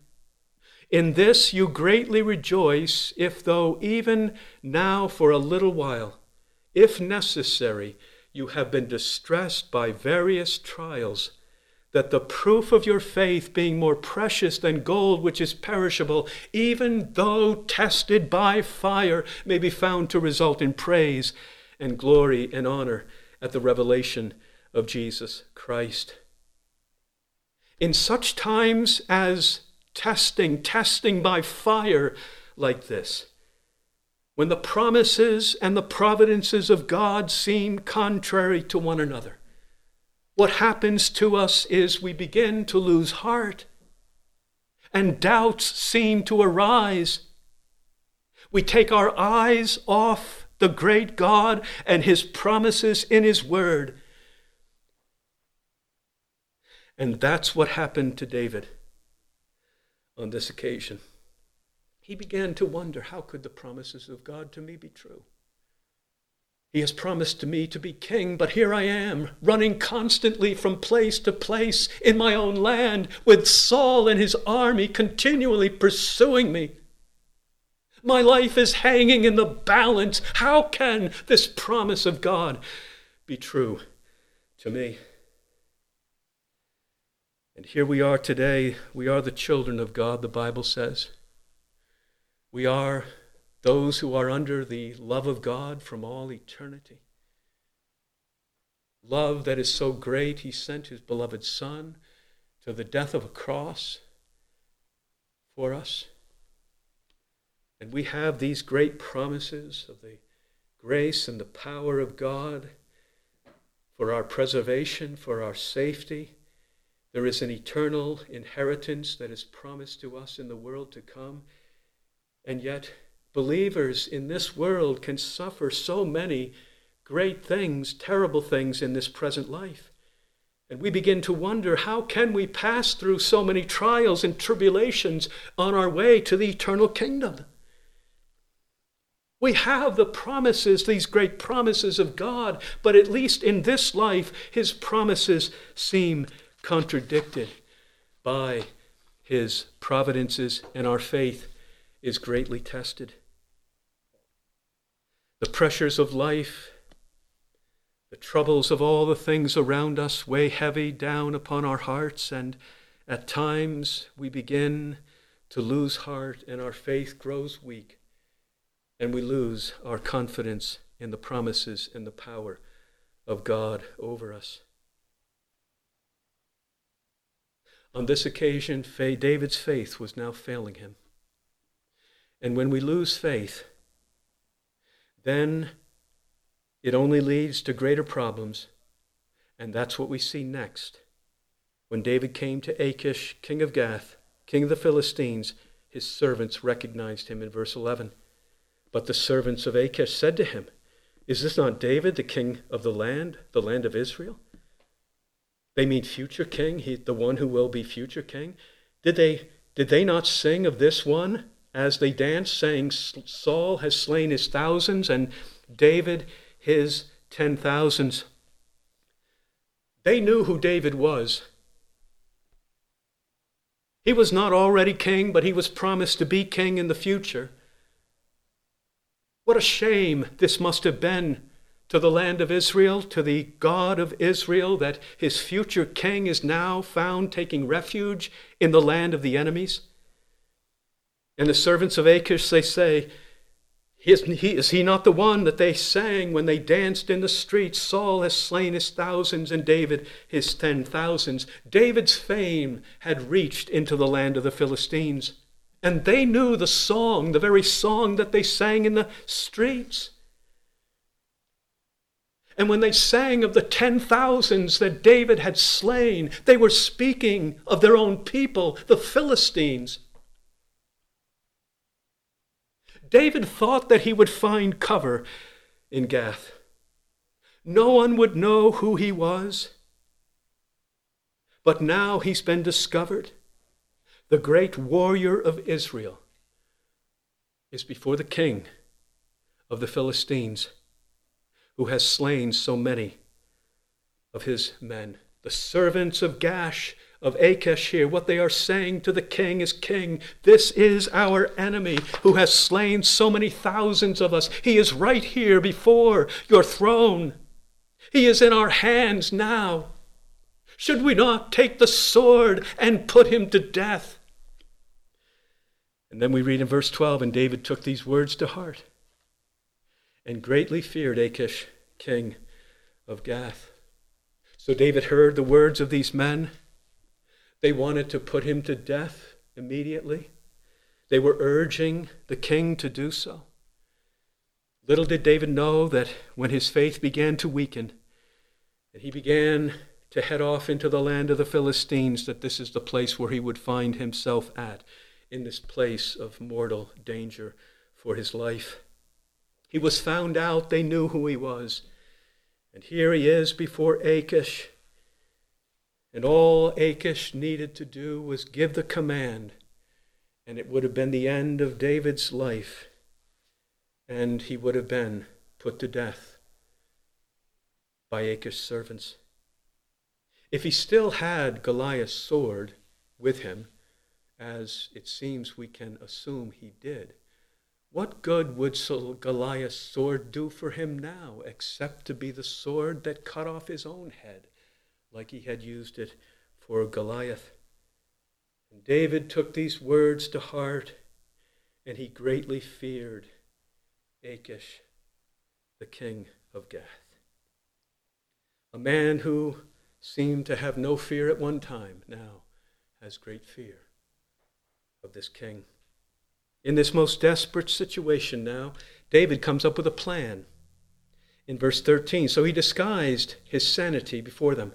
[0.91, 6.19] In this you greatly rejoice, if though even now for a little while,
[6.75, 7.97] if necessary,
[8.33, 11.33] you have been distressed by various trials
[11.97, 17.11] that the proof of your faith, being more precious than gold which is perishable, even
[17.15, 21.33] though tested by fire, may be found to result in praise
[21.81, 23.07] and glory and honor
[23.41, 24.35] at the revelation
[24.75, 26.19] of Jesus Christ.
[27.81, 29.61] In such times as
[29.95, 32.15] testing, testing by fire
[32.59, 33.29] like this,
[34.35, 39.39] when the promises and the providences of God seem contrary to one another,
[40.37, 43.65] what happens to us is we begin to lose heart,
[44.93, 47.21] and doubts seem to arise.
[48.53, 53.99] We take our eyes off the great God and His promises in His Word.
[56.99, 58.69] And that's what happened to David
[60.19, 61.01] on this occasion.
[61.99, 65.23] He began to wonder how could the promises of God to me be true?
[66.77, 70.79] He has promised to me to be king, but here I am, running constantly from
[70.79, 76.73] place to place in my own land, with Saul and his army continually pursuing me.
[78.03, 80.21] My life is hanging in the balance.
[80.35, 82.59] How can this promise of God
[83.25, 83.81] be true
[84.59, 84.99] to me?
[87.57, 88.77] And here we are today.
[88.93, 91.09] We are the children of God, the Bible says.
[92.53, 93.07] We are
[93.67, 97.01] those who are under the love of God from all eternity.
[99.03, 101.97] Love that is so great, he sent his beloved Son
[102.65, 103.99] to the death of a cross
[105.57, 106.05] for us.
[107.81, 110.19] And we have these great promises of the
[110.81, 112.69] grace and the power of God
[113.97, 116.37] for our preservation, for our safety.
[117.13, 121.43] There is an eternal inheritance that is promised to us in the world to come
[122.45, 122.93] And yet,
[123.37, 126.55] believers in this world can suffer so many
[127.05, 129.93] great things, terrible things in this present life.
[130.71, 135.29] And we begin to wonder how can we pass through so many trials and tribulations
[135.59, 137.45] on our way to the eternal kingdom?
[139.39, 144.33] We have the promises, these great promises of God, but at least in this life,
[144.51, 146.27] his promises seem
[146.63, 147.51] contradicted
[148.23, 148.63] by
[149.23, 151.49] his providences, and our faith
[152.01, 153.13] is greatly tested.
[155.41, 156.73] The pressures of life
[158.11, 162.57] the troubles of all the things around us weigh heavy down upon our hearts, and
[163.09, 164.99] at times we begin
[165.51, 167.99] to lose heart and our faith grows weak,
[169.01, 172.61] and we lose our confidence in the promises and the power
[173.27, 174.61] of God over us.
[177.93, 178.85] On this occasion,
[179.17, 180.95] David's faith was now failing him.
[182.41, 183.65] And when we lose faith,
[185.27, 185.71] then
[186.85, 188.69] it only leads to greater problems,
[189.59, 191.01] and that's what we see next.
[191.89, 194.15] When David came to Achish, king of Gath,
[194.47, 195.55] king of the Philistines,
[195.89, 198.13] his servants recognized him in verse 11.
[198.93, 200.67] But the servants of Achish said to him,
[201.27, 204.39] Is this not David, the king of the land, the land of Israel?
[205.75, 208.55] They mean future king, he, the one who will be future king.
[209.03, 213.95] Did they, did they not sing of this one as they danced, saying, Saul has
[213.95, 215.29] slain his thousands and
[215.75, 216.25] David
[216.59, 218.25] his ten thousands.
[220.03, 221.43] They knew who David was.
[224.05, 227.51] He was not already king, but he was promised to be king in the future.
[229.45, 231.43] What a shame this must have been
[231.89, 236.43] to the land of Israel, to the God of Israel, that his future king is
[236.43, 239.83] now found taking refuge in the land of the enemies.
[241.39, 243.11] And the servants of Achish, they say,
[244.07, 247.29] is he, is he not the one that they sang when they danced in the
[247.29, 247.81] streets?
[247.81, 251.47] Saul has slain his thousands and David his ten thousands.
[251.69, 255.33] David's fame had reached into the land of the Philistines.
[255.83, 260.11] And they knew the song, the very song that they sang in the streets.
[262.57, 267.57] And when they sang of the ten thousands that David had slain, they were speaking
[267.67, 269.99] of their own people, the Philistines.
[273.11, 275.25] David thought that he would find cover
[275.91, 276.53] in Gath.
[277.65, 279.71] No one would know who he was.
[281.65, 283.33] But now he's been discovered.
[284.29, 286.21] The great warrior of Israel
[287.71, 288.67] is before the king
[289.69, 290.69] of the Philistines,
[291.77, 293.19] who has slain so many
[294.33, 295.19] of his men.
[295.43, 299.73] The servants of Gath of Achish here, what they are saying to the king is,
[299.73, 304.51] King, this is our enemy who has slain so many thousands of us.
[304.63, 307.35] He is right here before your throne.
[308.13, 309.87] He is in our hands now.
[310.77, 314.19] Should we not take the sword and put him to death?
[316.11, 318.85] And then we read in verse 12, and David took these words to heart
[320.25, 321.67] and greatly feared Achish,
[321.99, 322.37] king
[323.09, 323.71] of Gath.
[324.57, 326.51] So David heard the words of these men
[327.67, 330.31] they wanted to put him to death immediately.
[331.09, 333.43] They were urging the king to do so.
[334.87, 337.91] Little did David know that when his faith began to weaken,
[338.95, 339.75] and he began
[340.11, 343.31] to head off into the land of the Philistines, that this is the place where
[343.31, 344.85] he would find himself at,
[345.29, 347.57] in this place of mortal danger
[347.97, 348.79] for his life.
[349.69, 351.83] He was found out, they knew who he was.
[352.73, 354.69] And here he is before Achish,
[356.17, 359.53] and all Achish needed to do was give the command,
[360.47, 362.87] and it would have been the end of David's life,
[364.09, 365.27] and he would have been
[365.59, 366.39] put to death
[368.11, 369.17] by Achish's servants.
[370.51, 372.73] If he still had Goliath's sword
[373.19, 373.69] with him,
[374.39, 377.13] as it seems we can assume he did,
[377.93, 378.79] what good would
[379.21, 383.85] Goliath's sword do for him now, except to be the sword that cut off his
[383.85, 384.47] own head?
[385.17, 386.15] Like he had used it
[386.59, 387.53] for Goliath.
[388.71, 390.95] And David took these words to heart,
[391.87, 393.27] and he greatly feared
[394.23, 394.83] Achish,
[395.81, 396.83] the king of Gath.
[398.75, 399.57] A man who
[400.01, 402.43] seemed to have no fear at one time now
[403.01, 403.79] has great fear
[405.03, 405.65] of this king.
[406.63, 408.75] In this most desperate situation now,
[409.09, 410.45] David comes up with a plan.
[411.47, 414.73] In verse 13, so he disguised his sanity before them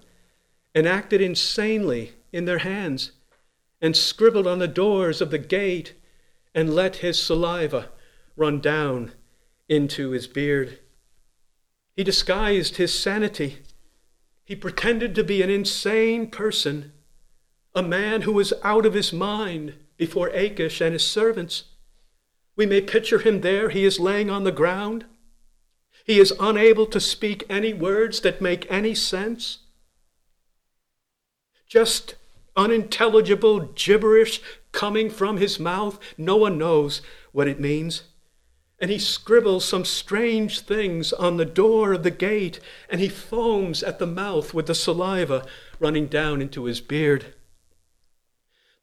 [0.74, 3.12] and acted insanely in their hands,
[3.82, 5.94] and scribbled on the doors of the gate
[6.54, 7.90] and let his saliva
[8.36, 9.12] run down
[9.68, 10.80] into his beard.
[11.96, 13.60] He disguised his sanity.
[14.44, 16.94] He pretended to be an insane person,
[17.74, 21.66] a man who was out of his mind before Achish and his servants.
[22.56, 23.70] We may picture him there.
[23.70, 25.06] He is laying on the ground.
[26.06, 29.60] He is unable to speak any words that make any sense.
[31.72, 32.16] Just
[32.58, 34.42] unintelligible gibberish
[34.74, 35.98] coming from his mouth.
[36.18, 37.02] No one knows
[37.32, 38.04] what it means.
[38.78, 42.60] And he scribbles some strange things on the door of the gate,
[42.90, 45.46] and he foams at the mouth with the saliva
[45.80, 47.36] running down into his beard.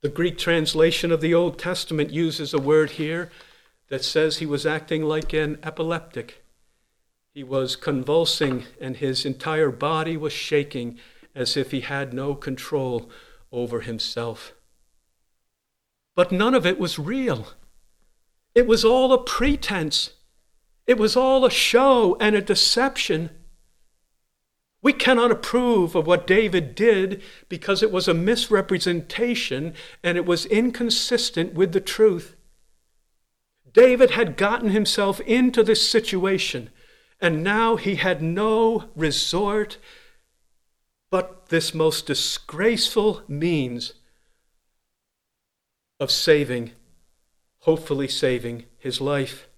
[0.01, 3.31] The Greek translation of the Old Testament uses a word here
[3.91, 6.43] that says he was acting like an epileptic.
[7.35, 10.99] He was convulsing, and his entire body was shaking
[11.39, 13.11] as if he had no control
[13.53, 14.55] over himself.
[16.15, 17.49] But none of it was real.
[18.55, 20.15] It was all a pretense.
[20.87, 23.31] It was all a show and a deception.
[24.83, 30.47] We cannot approve of what David did because it was a misrepresentation and it was
[30.47, 32.35] inconsistent with the truth.
[33.73, 36.71] David had gotten himself into this situation,
[37.21, 39.79] and now he had no resort
[41.11, 43.95] but this most disgraceful means
[45.99, 46.73] of saving,
[47.61, 49.49] hopefully saving his life.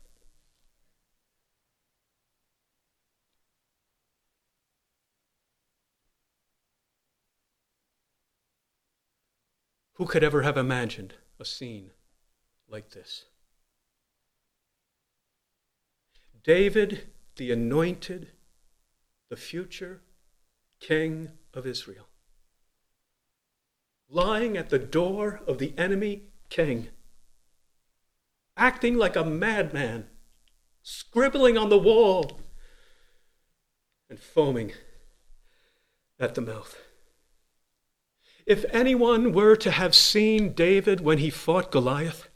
[9.94, 11.90] Who could ever have imagined a scene
[12.68, 13.26] like this?
[16.42, 18.28] David, the anointed,
[19.28, 20.01] the future
[20.80, 22.09] king of Israel,
[24.09, 26.88] lying at the door of the enemy king,
[28.57, 30.07] acting like a madman,
[30.82, 32.40] scribbling on the wall,
[34.09, 34.72] and foaming
[36.18, 36.76] at the mouth.
[38.46, 42.30] If anyone were to have seen David when he fought Goliath,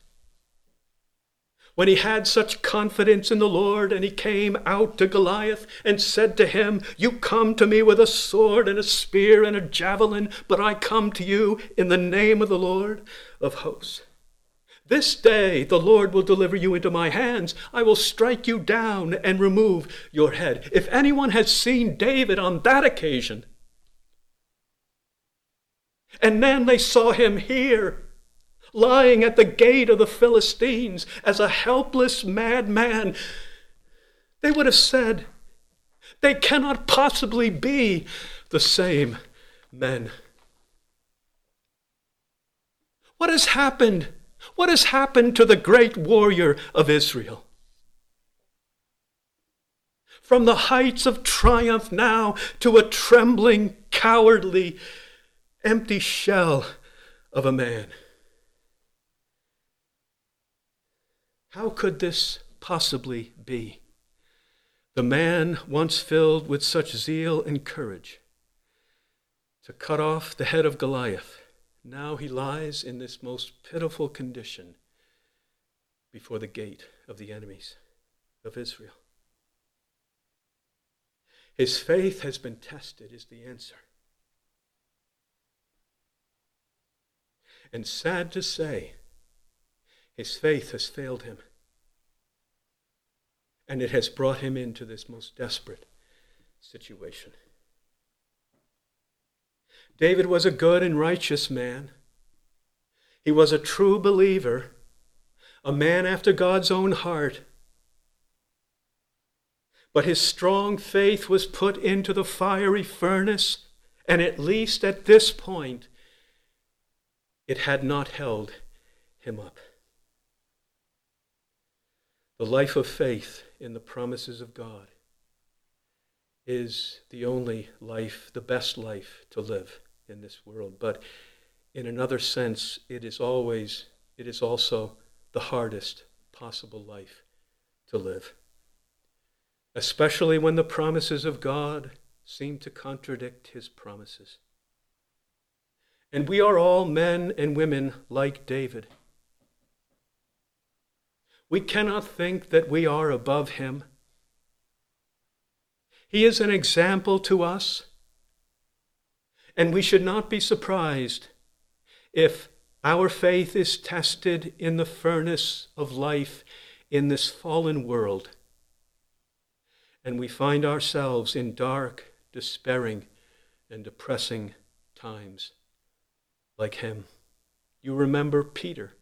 [1.75, 6.01] when he had such confidence in the Lord, and he came out to Goliath and
[6.01, 9.61] said to him, You come to me with a sword and a spear and a
[9.61, 13.03] javelin, but I come to you in the name of the Lord
[13.41, 14.03] of hosts.
[14.87, 17.55] This day the Lord will deliver you into my hands.
[17.73, 20.69] I will strike you down and remove your head.
[20.73, 23.47] If anyone has seen David on that occasion,
[26.21, 28.04] and then they saw him here
[28.75, 33.15] lying at the gate of the Philistines as a helpless madman,
[34.43, 35.25] they would have said,
[36.21, 38.05] They cannot possibly be
[38.51, 39.19] the same
[39.73, 40.11] men.
[43.17, 44.09] What has happened?
[44.57, 47.45] What has happened to the great warrior of Israel?
[50.21, 54.79] From the heights of triumph now to a trembling, cowardly,
[55.63, 56.67] empty shell
[57.33, 57.87] of a man.
[61.55, 63.79] How could this possibly be?
[64.97, 68.19] The man once filled with such zeal and courage
[69.63, 71.43] to cut off the head of Goliath,
[71.85, 74.75] now he lies in this most pitiful condition
[76.11, 77.77] before the gate of the enemies
[78.45, 78.95] of Israel.
[81.57, 83.77] His faith has been tested, is the answer.
[87.73, 88.95] And sad to say,
[90.17, 91.39] his faith has failed him.
[93.67, 95.87] And it has brought him into this most desperate
[96.61, 97.33] situation.
[99.99, 101.91] David was a good and righteous man.
[103.25, 104.73] He was a true believer,
[105.65, 107.41] a man after God's own heart.
[109.93, 113.67] But his strong faith was put into the fiery furnace,
[114.07, 115.89] and at least at this point,
[117.47, 118.53] it had not held
[119.21, 119.59] him up.
[122.39, 124.89] The life of faith in the promises of God
[126.47, 130.75] is the only life, the best life to live in this world.
[130.79, 131.03] But
[131.75, 134.97] in another sense, it is always, it is also
[135.33, 137.23] the hardest possible life
[137.89, 138.35] to live.
[139.75, 141.93] Especially when the promises of God
[142.25, 144.39] seem to contradict his promises.
[146.13, 148.87] And we are all men and women like David.
[151.55, 153.85] We cannot think that we are above him.
[156.09, 157.87] He is an example to us,
[159.57, 161.29] and we should not be surprised
[162.13, 162.49] if
[162.85, 166.45] Our faith is tested in the furnace of life
[166.91, 168.29] in this fallen world.
[170.05, 173.07] And we find ourselves in dark, despairing,
[173.71, 174.55] and depressing
[174.95, 175.53] times
[176.59, 177.07] like him.
[177.81, 178.93] You remember Peter.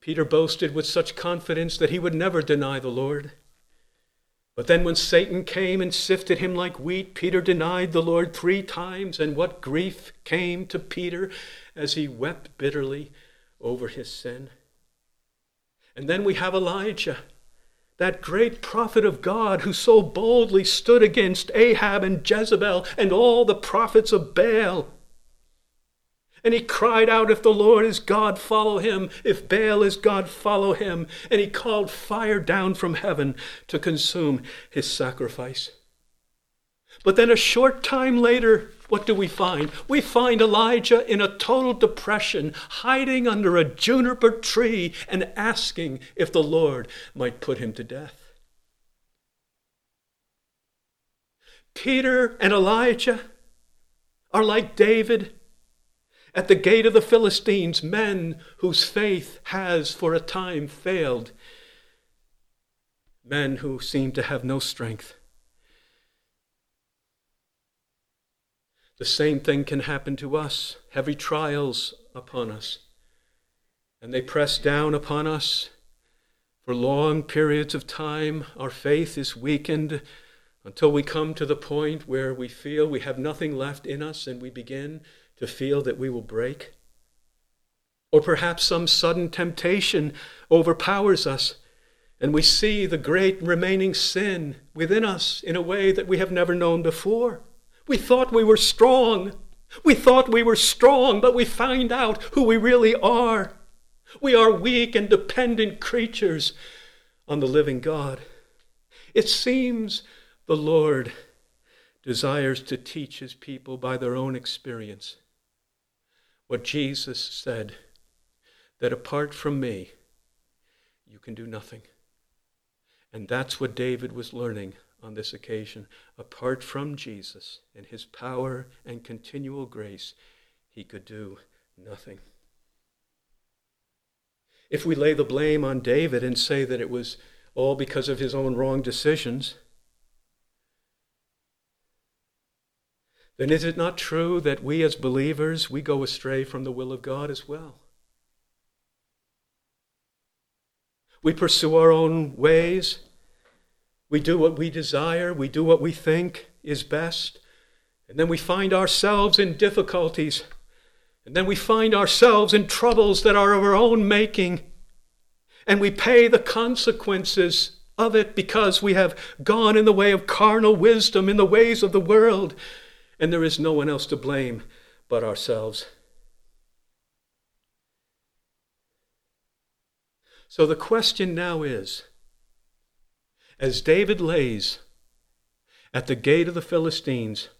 [0.00, 3.32] Peter boasted with such confidence that he would never deny the Lord.
[4.56, 8.62] But then when Satan came and sifted him like wheat, Peter denied the Lord three
[8.62, 9.20] times.
[9.20, 11.30] And what grief came to Peter
[11.76, 13.12] as he wept bitterly
[13.60, 14.50] over his sin.
[15.94, 17.18] And then we have Elijah,
[17.98, 23.44] that great prophet of God who so boldly stood against Ahab and Jezebel and all
[23.44, 24.88] the prophets of Baal.
[26.42, 29.10] And he cried out, If the Lord is God, follow him.
[29.24, 31.06] If Baal is God, follow him.
[31.30, 33.34] And he called fire down from heaven
[33.68, 35.70] to consume his sacrifice.
[37.04, 39.70] But then a short time later, what do we find?
[39.88, 46.32] We find Elijah in a total depression, hiding under a juniper tree and asking if
[46.32, 48.16] the Lord might put him to death.
[51.74, 53.20] Peter and Elijah
[54.32, 55.32] are like David
[56.34, 61.32] at the gate of the Philistines, men whose faith has for a time failed,
[63.24, 65.14] men who seem to have no strength.
[68.98, 72.80] The same thing can happen to us heavy trials upon us.
[74.02, 75.70] And they press down upon us.
[76.64, 80.02] For long periods of time, our faith is weakened
[80.64, 84.26] until we come to the point where we feel we have nothing left in us
[84.26, 85.00] and we begin
[85.40, 86.74] to feel that we will break.
[88.12, 90.12] Or perhaps some sudden temptation
[90.50, 91.56] overpowers us
[92.20, 96.30] and we see the great remaining sin within us in a way that we have
[96.30, 97.40] never known before.
[97.88, 99.32] We thought we were strong.
[99.84, 103.54] We thought we were strong, but we find out who we really are.
[104.20, 106.52] We are weak and dependent creatures
[107.26, 108.20] on the living God.
[109.14, 110.02] It seems
[110.46, 111.12] the Lord
[112.02, 115.16] desires to teach his people by their own experience
[116.50, 117.74] what Jesus said
[118.80, 119.90] that apart from me,
[121.06, 121.82] you can do nothing.
[123.12, 125.86] And that's what David was learning on this occasion.
[126.18, 130.14] Apart from Jesus and his power and continual grace,
[130.68, 131.38] he could do
[131.78, 132.18] nothing.
[134.70, 137.16] If we lay the blame on David and say that it was
[137.54, 139.54] all because of his own wrong decisions,
[143.40, 146.92] then is it not true that we as believers, we go astray from the will
[146.92, 147.76] of God as well?
[151.22, 152.98] We pursue our own ways.
[154.10, 157.38] We do what we desire, we do what we think is best,
[158.10, 160.42] and then we find ourselves in difficulties,
[161.24, 164.60] and then we find ourselves in troubles that are of our own making,
[165.66, 170.26] and we pay the consequences of it because we have gone in the way of
[170.26, 172.54] carnal wisdom, in the ways of the world,
[173.20, 174.64] and there is no one else to blame
[175.08, 175.86] but ourselves.
[180.48, 182.04] So the question now is
[183.60, 184.78] as David lays
[185.92, 187.50] at the gate of the Philistines,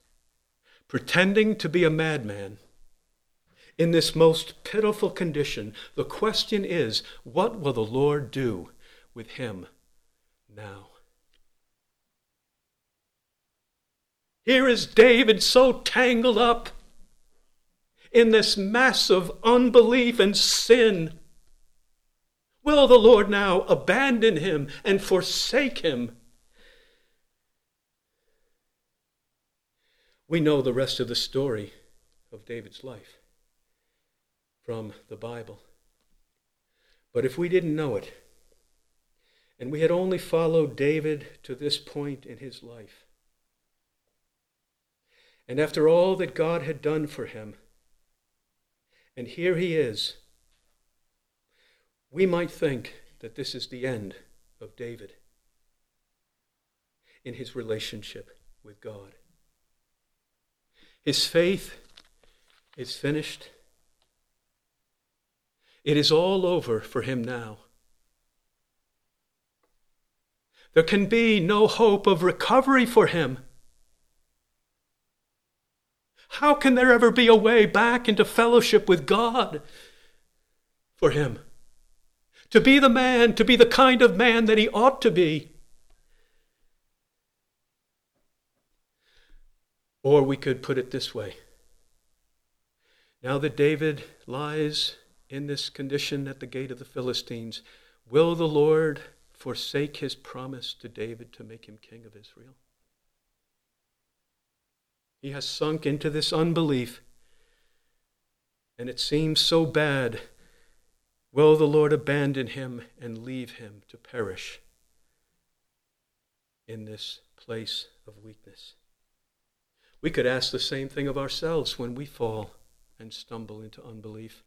[0.89, 2.59] pretending to be a madman,
[3.77, 8.71] in this most pitiful condition, the question is what will the Lord do
[9.15, 9.67] with him
[10.55, 10.90] now?
[14.45, 16.71] Here is David so tangled up
[18.13, 21.21] in this mass of unbelief and sin
[22.63, 26.17] Will the Lord now abandon him and forsake him?
[30.29, 31.73] We know the rest of the story
[32.33, 33.19] of David's life
[34.63, 35.61] from the Bible.
[37.13, 38.13] But if we didn't know it,
[39.59, 43.05] and we had only followed David to this point in his life,
[45.51, 47.57] and after all that God had done for him,
[49.17, 50.19] and here he is
[52.09, 54.15] we might think that this is the end
[54.61, 55.15] of David
[57.25, 58.31] in his relationship
[58.63, 59.17] with God.
[61.03, 61.75] His faith
[62.77, 63.51] is finished.
[65.83, 67.59] It is all over for him now.
[70.75, 73.39] There can be no hope of recovery for him.
[76.35, 79.63] How can there ever be a way back into fellowship with God
[80.97, 81.39] for him?
[82.51, 85.51] to be the man, to be the kind of man that he ought to be.
[90.03, 91.35] Or we could put it this way
[93.23, 94.97] Now that David lies
[95.29, 97.63] in this condition at the gate of the Philistines,
[98.09, 99.01] will the Lord
[99.33, 102.55] forsake his promise to David to make him king of Israel?
[105.21, 107.03] He has sunk into this unbelief,
[108.79, 110.21] and it seems so bad.
[111.33, 114.61] Will the Lord abandon him and leave him to perish
[116.67, 118.75] in this place of weakness?
[120.01, 122.53] We could ask the same thing of ourselves when we fall
[122.99, 124.43] and stumble into unbelief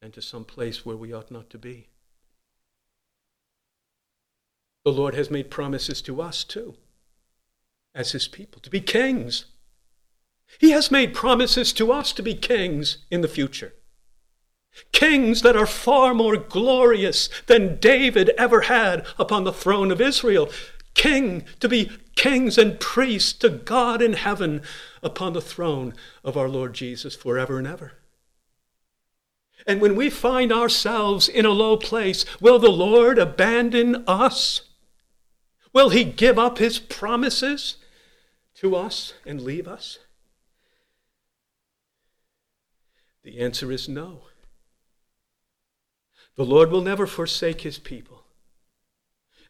[0.00, 1.88] and to some place where we ought not to be.
[4.84, 6.76] The Lord has made promises to us too,
[7.94, 9.46] as His people, to be kings.
[10.58, 13.74] He has made promises to us to be kings in the future.
[14.92, 20.50] Kings that are far more glorious than David ever had upon the throne of Israel.
[20.94, 24.62] King, to be kings and priests to God in heaven
[25.02, 27.92] upon the throne of our Lord Jesus forever and ever.
[29.66, 34.62] And when we find ourselves in a low place, will the Lord abandon us?
[35.72, 37.76] Will he give up his promises
[38.56, 39.98] to us and leave us?
[43.22, 44.22] The answer is no.
[46.36, 48.24] The Lord will never forsake his people,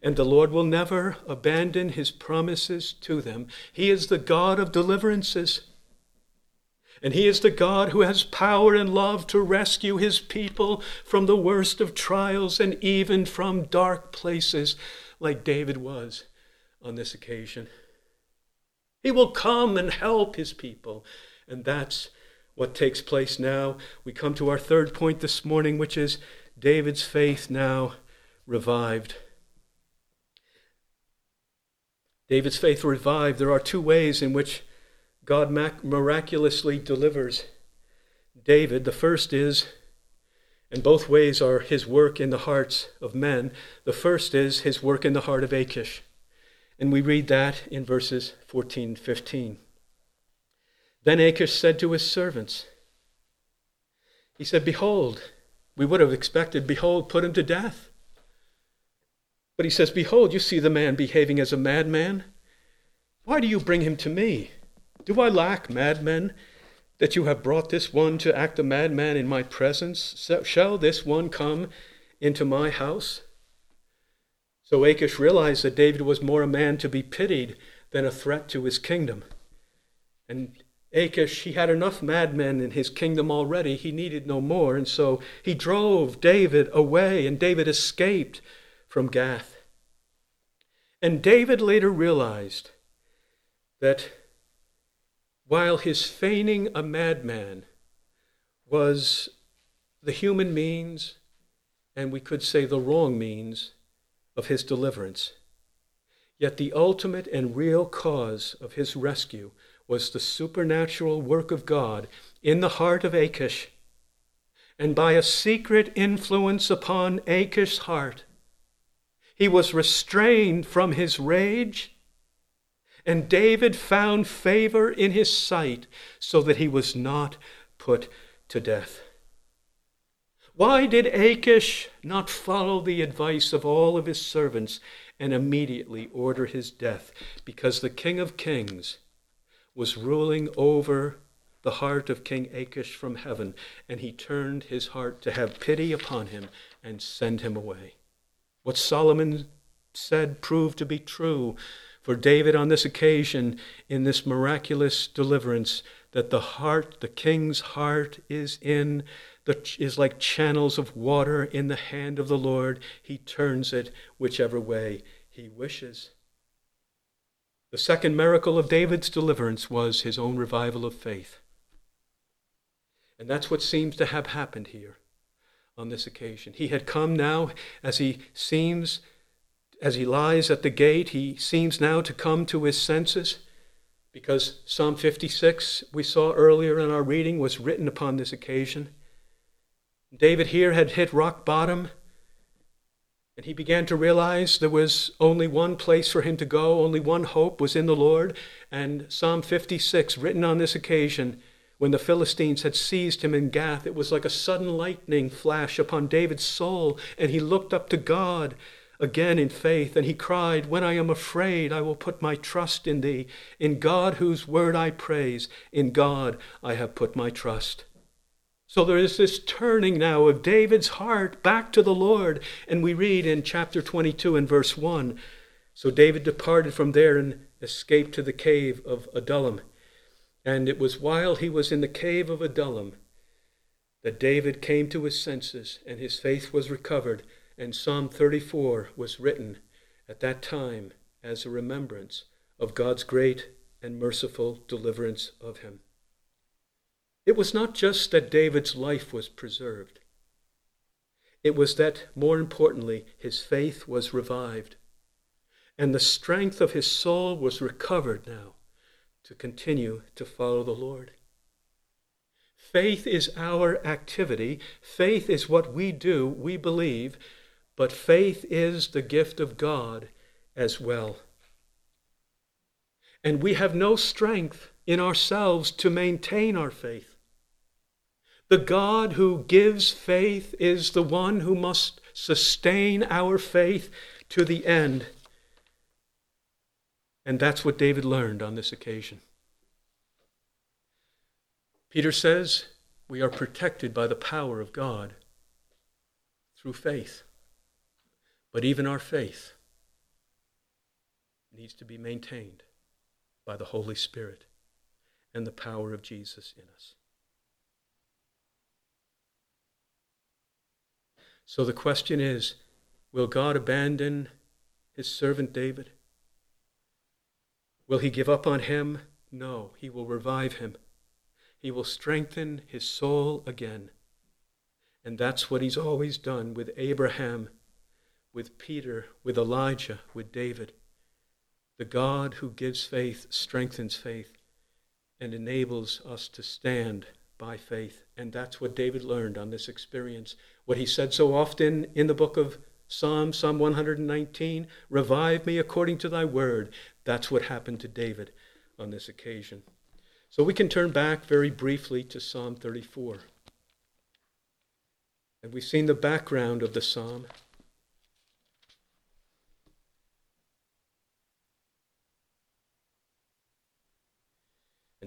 [0.02, 3.46] and the Lord will never abandon his promises to them.
[3.72, 5.62] He is the God of deliverances.
[7.02, 11.26] And he is the God who has power and love to rescue his people from
[11.26, 14.74] the worst of trials and even from dark places,
[15.20, 16.24] like David was
[16.82, 17.68] on this occasion.
[19.02, 21.04] He will come and help his people.
[21.46, 22.10] And that's
[22.54, 23.76] what takes place now.
[24.04, 26.18] We come to our third point this morning, which is
[26.58, 27.94] David's faith now
[28.46, 29.14] revived.
[32.28, 33.38] David's faith revived.
[33.38, 34.62] There are two ways in which
[35.24, 37.44] God miraculously delivers
[38.44, 38.84] David.
[38.84, 39.66] The first is,
[40.70, 43.52] and both ways are his work in the hearts of men.
[43.84, 46.02] The first is his work in the heart of Achish.
[46.78, 49.58] And we read that in verses 14 15.
[51.04, 52.66] Then Achish said to his servants,
[54.36, 55.22] He said, Behold,
[55.76, 57.88] we would have expected, Behold, put him to death.
[59.56, 62.24] But he says, Behold, you see the man behaving as a madman.
[63.24, 64.50] Why do you bring him to me?
[65.04, 66.34] Do I lack madmen
[66.98, 70.30] that you have brought this one to act a madman in my presence?
[70.44, 71.68] Shall this one come
[72.20, 73.22] into my house?
[74.64, 77.56] So Achish realized that David was more a man to be pitied
[77.90, 79.24] than a threat to his kingdom.
[80.28, 80.52] And
[80.92, 83.76] Achish, he had enough madmen in his kingdom already.
[83.76, 84.76] He needed no more.
[84.76, 88.40] And so he drove David away, and David escaped
[88.88, 89.56] from Gath.
[91.00, 92.72] And David later realized
[93.80, 94.10] that
[95.48, 97.64] while his feigning a madman
[98.66, 99.30] was
[100.02, 101.14] the human means,
[101.96, 103.72] and we could say the wrong means,
[104.36, 105.32] of his deliverance,
[106.38, 109.50] yet the ultimate and real cause of his rescue
[109.88, 112.06] was the supernatural work of God
[112.42, 113.70] in the heart of Achish.
[114.78, 118.24] And by a secret influence upon Achish's heart,
[119.34, 121.97] he was restrained from his rage
[123.08, 125.86] and David found favor in his sight
[126.18, 127.38] so that he was not
[127.78, 128.10] put
[128.48, 129.00] to death.
[130.54, 134.78] Why did Achish not follow the advice of all of his servants
[135.18, 137.10] and immediately order his death?
[137.46, 138.98] Because the King of Kings
[139.74, 141.16] was ruling over
[141.62, 143.54] the heart of King Achish from heaven,
[143.88, 146.50] and he turned his heart to have pity upon him
[146.84, 147.94] and send him away.
[148.64, 149.46] What Solomon
[149.94, 151.56] said proved to be true
[152.08, 155.82] for David on this occasion in this miraculous deliverance
[156.12, 159.02] that the heart, the king's heart, is in
[159.44, 162.80] the, is like channels of water in the hand of the Lord.
[163.02, 166.12] He turns it whichever way he wishes.
[167.72, 171.40] The second miracle of David's deliverance was his own revival of faith.
[173.18, 174.96] And that's what seems to have happened here
[175.76, 176.54] on this occasion.
[176.56, 177.50] He had come now,
[177.82, 179.00] as he seems
[179.80, 183.38] as he lies at the gate, he seems now to come to his senses
[184.12, 188.88] because Psalm 56, we saw earlier in our reading, was written upon this occasion.
[190.16, 191.90] David here had hit rock bottom,
[193.36, 196.98] and he began to realize there was only one place for him to go, only
[196.98, 198.36] one hope was in the Lord.
[198.72, 201.40] And Psalm 56, written on this occasion,
[201.76, 205.78] when the Philistines had seized him in Gath, it was like a sudden lightning flash
[205.78, 208.56] upon David's soul, and he looked up to God
[209.00, 212.86] again in faith, and he cried, When I am afraid, I will put my trust
[212.86, 213.26] in thee.
[213.58, 217.84] In God, whose word I praise, in God I have put my trust.
[218.66, 222.42] So there is this turning now of David's heart back to the Lord.
[222.68, 225.18] And we read in chapter 22 and verse 1
[225.72, 229.62] So David departed from there and escaped to the cave of Adullam.
[230.44, 232.94] And it was while he was in the cave of Adullam
[234.02, 237.22] that David came to his senses and his faith was recovered.
[237.60, 239.58] And Psalm 34 was written
[240.08, 240.92] at that time
[241.24, 242.24] as a remembrance
[242.60, 243.48] of God's great
[243.82, 245.80] and merciful deliverance of him.
[247.26, 249.98] It was not just that David's life was preserved,
[251.42, 254.76] it was that, more importantly, his faith was revived,
[255.76, 258.54] and the strength of his soul was recovered now
[259.24, 261.12] to continue to follow the Lord.
[262.56, 264.60] Faith is our activity.
[264.80, 267.16] Faith is what we do, we believe,
[267.78, 270.08] but faith is the gift of God
[270.56, 271.18] as well.
[273.22, 277.14] And we have no strength in ourselves to maintain our faith.
[278.48, 283.90] The God who gives faith is the one who must sustain our faith
[284.30, 285.06] to the end.
[287.24, 289.20] And that's what David learned on this occasion.
[291.90, 292.64] Peter says
[293.08, 295.14] we are protected by the power of God
[296.56, 297.22] through faith.
[298.52, 299.52] But even our faith
[301.56, 302.62] needs to be maintained
[303.44, 304.44] by the Holy Spirit
[305.34, 306.94] and the power of Jesus in us.
[311.44, 312.56] So the question is
[313.10, 314.28] will God abandon
[314.92, 315.90] his servant David?
[317.86, 319.00] Will he give up on him?
[319.32, 320.76] No, he will revive him.
[321.58, 323.90] He will strengthen his soul again.
[325.04, 327.48] And that's what he's always done with Abraham,
[328.38, 330.72] with Peter, with Elijah, with David.
[331.76, 334.30] The God who gives faith strengthens faith
[335.20, 338.04] and enables us to stand by faith.
[338.16, 340.36] And that's what David learned on this experience.
[340.66, 345.98] What he said so often in the book of Psalm, Psalm 119 Revive me according
[345.98, 346.72] to thy word.
[347.02, 348.30] That's what happened to David
[348.78, 349.64] on this occasion.
[350.30, 353.18] So we can turn back very briefly to Psalm 34.
[355.42, 357.26] And we've seen the background of the psalm.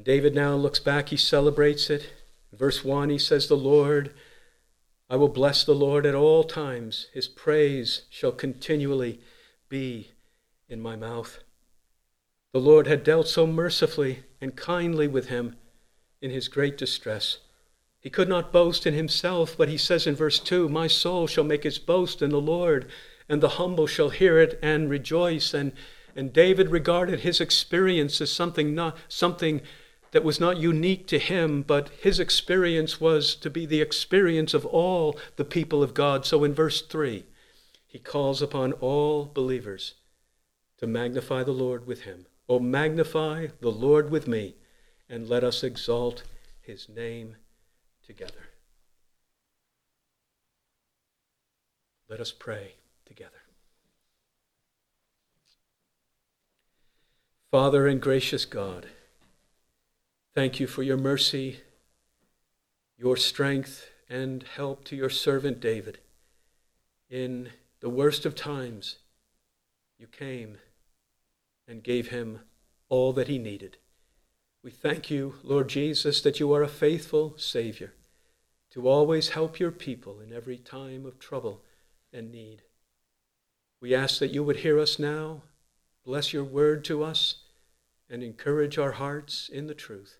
[0.02, 2.12] And David now looks back, he celebrates it.
[2.52, 4.12] Verse 1, he says, The Lord,
[5.08, 7.06] I will bless the Lord at all times.
[7.14, 9.20] His praise shall continually
[9.70, 10.10] be
[10.68, 11.44] in my mouth.
[12.52, 15.56] The Lord had dealt so mercifully and kindly with him
[16.20, 17.38] in his great distress.
[18.00, 21.44] He could not boast in himself, but he says in verse 2 My soul shall
[21.44, 22.90] make its boast in the Lord,
[23.30, 25.54] and the humble shall hear it and rejoice.
[25.54, 25.74] And,
[26.16, 29.62] and David regarded his experience as something, not, something
[30.12, 34.66] that was not unique to him, but his experience was to be the experience of
[34.66, 36.26] all the people of God.
[36.26, 37.26] So in verse 3,
[37.88, 39.96] he calls upon all believers
[40.78, 42.26] to magnify the Lord with him.
[42.50, 44.56] Oh, magnify the Lord with me,
[45.10, 46.24] and let us exalt
[46.62, 47.38] his name
[48.06, 48.50] together.
[52.10, 52.74] Let us pray
[53.06, 53.32] together.
[57.52, 58.88] Father and gracious God,
[60.34, 61.60] Thank you for your mercy,
[62.98, 65.98] your strength, and help to your servant David.
[67.10, 67.50] In
[67.82, 69.00] the worst of times,
[69.98, 70.58] you came
[71.68, 72.40] and gave him
[72.88, 73.76] all that he needed.
[74.64, 77.94] We thank you, Lord Jesus, that you are a faithful Savior
[78.70, 81.62] to always help your people in every time of trouble
[82.14, 82.62] and need.
[83.82, 85.42] We ask that you would hear us now,
[86.06, 87.44] bless your word to us,
[88.10, 90.20] and encourage our hearts in the truth.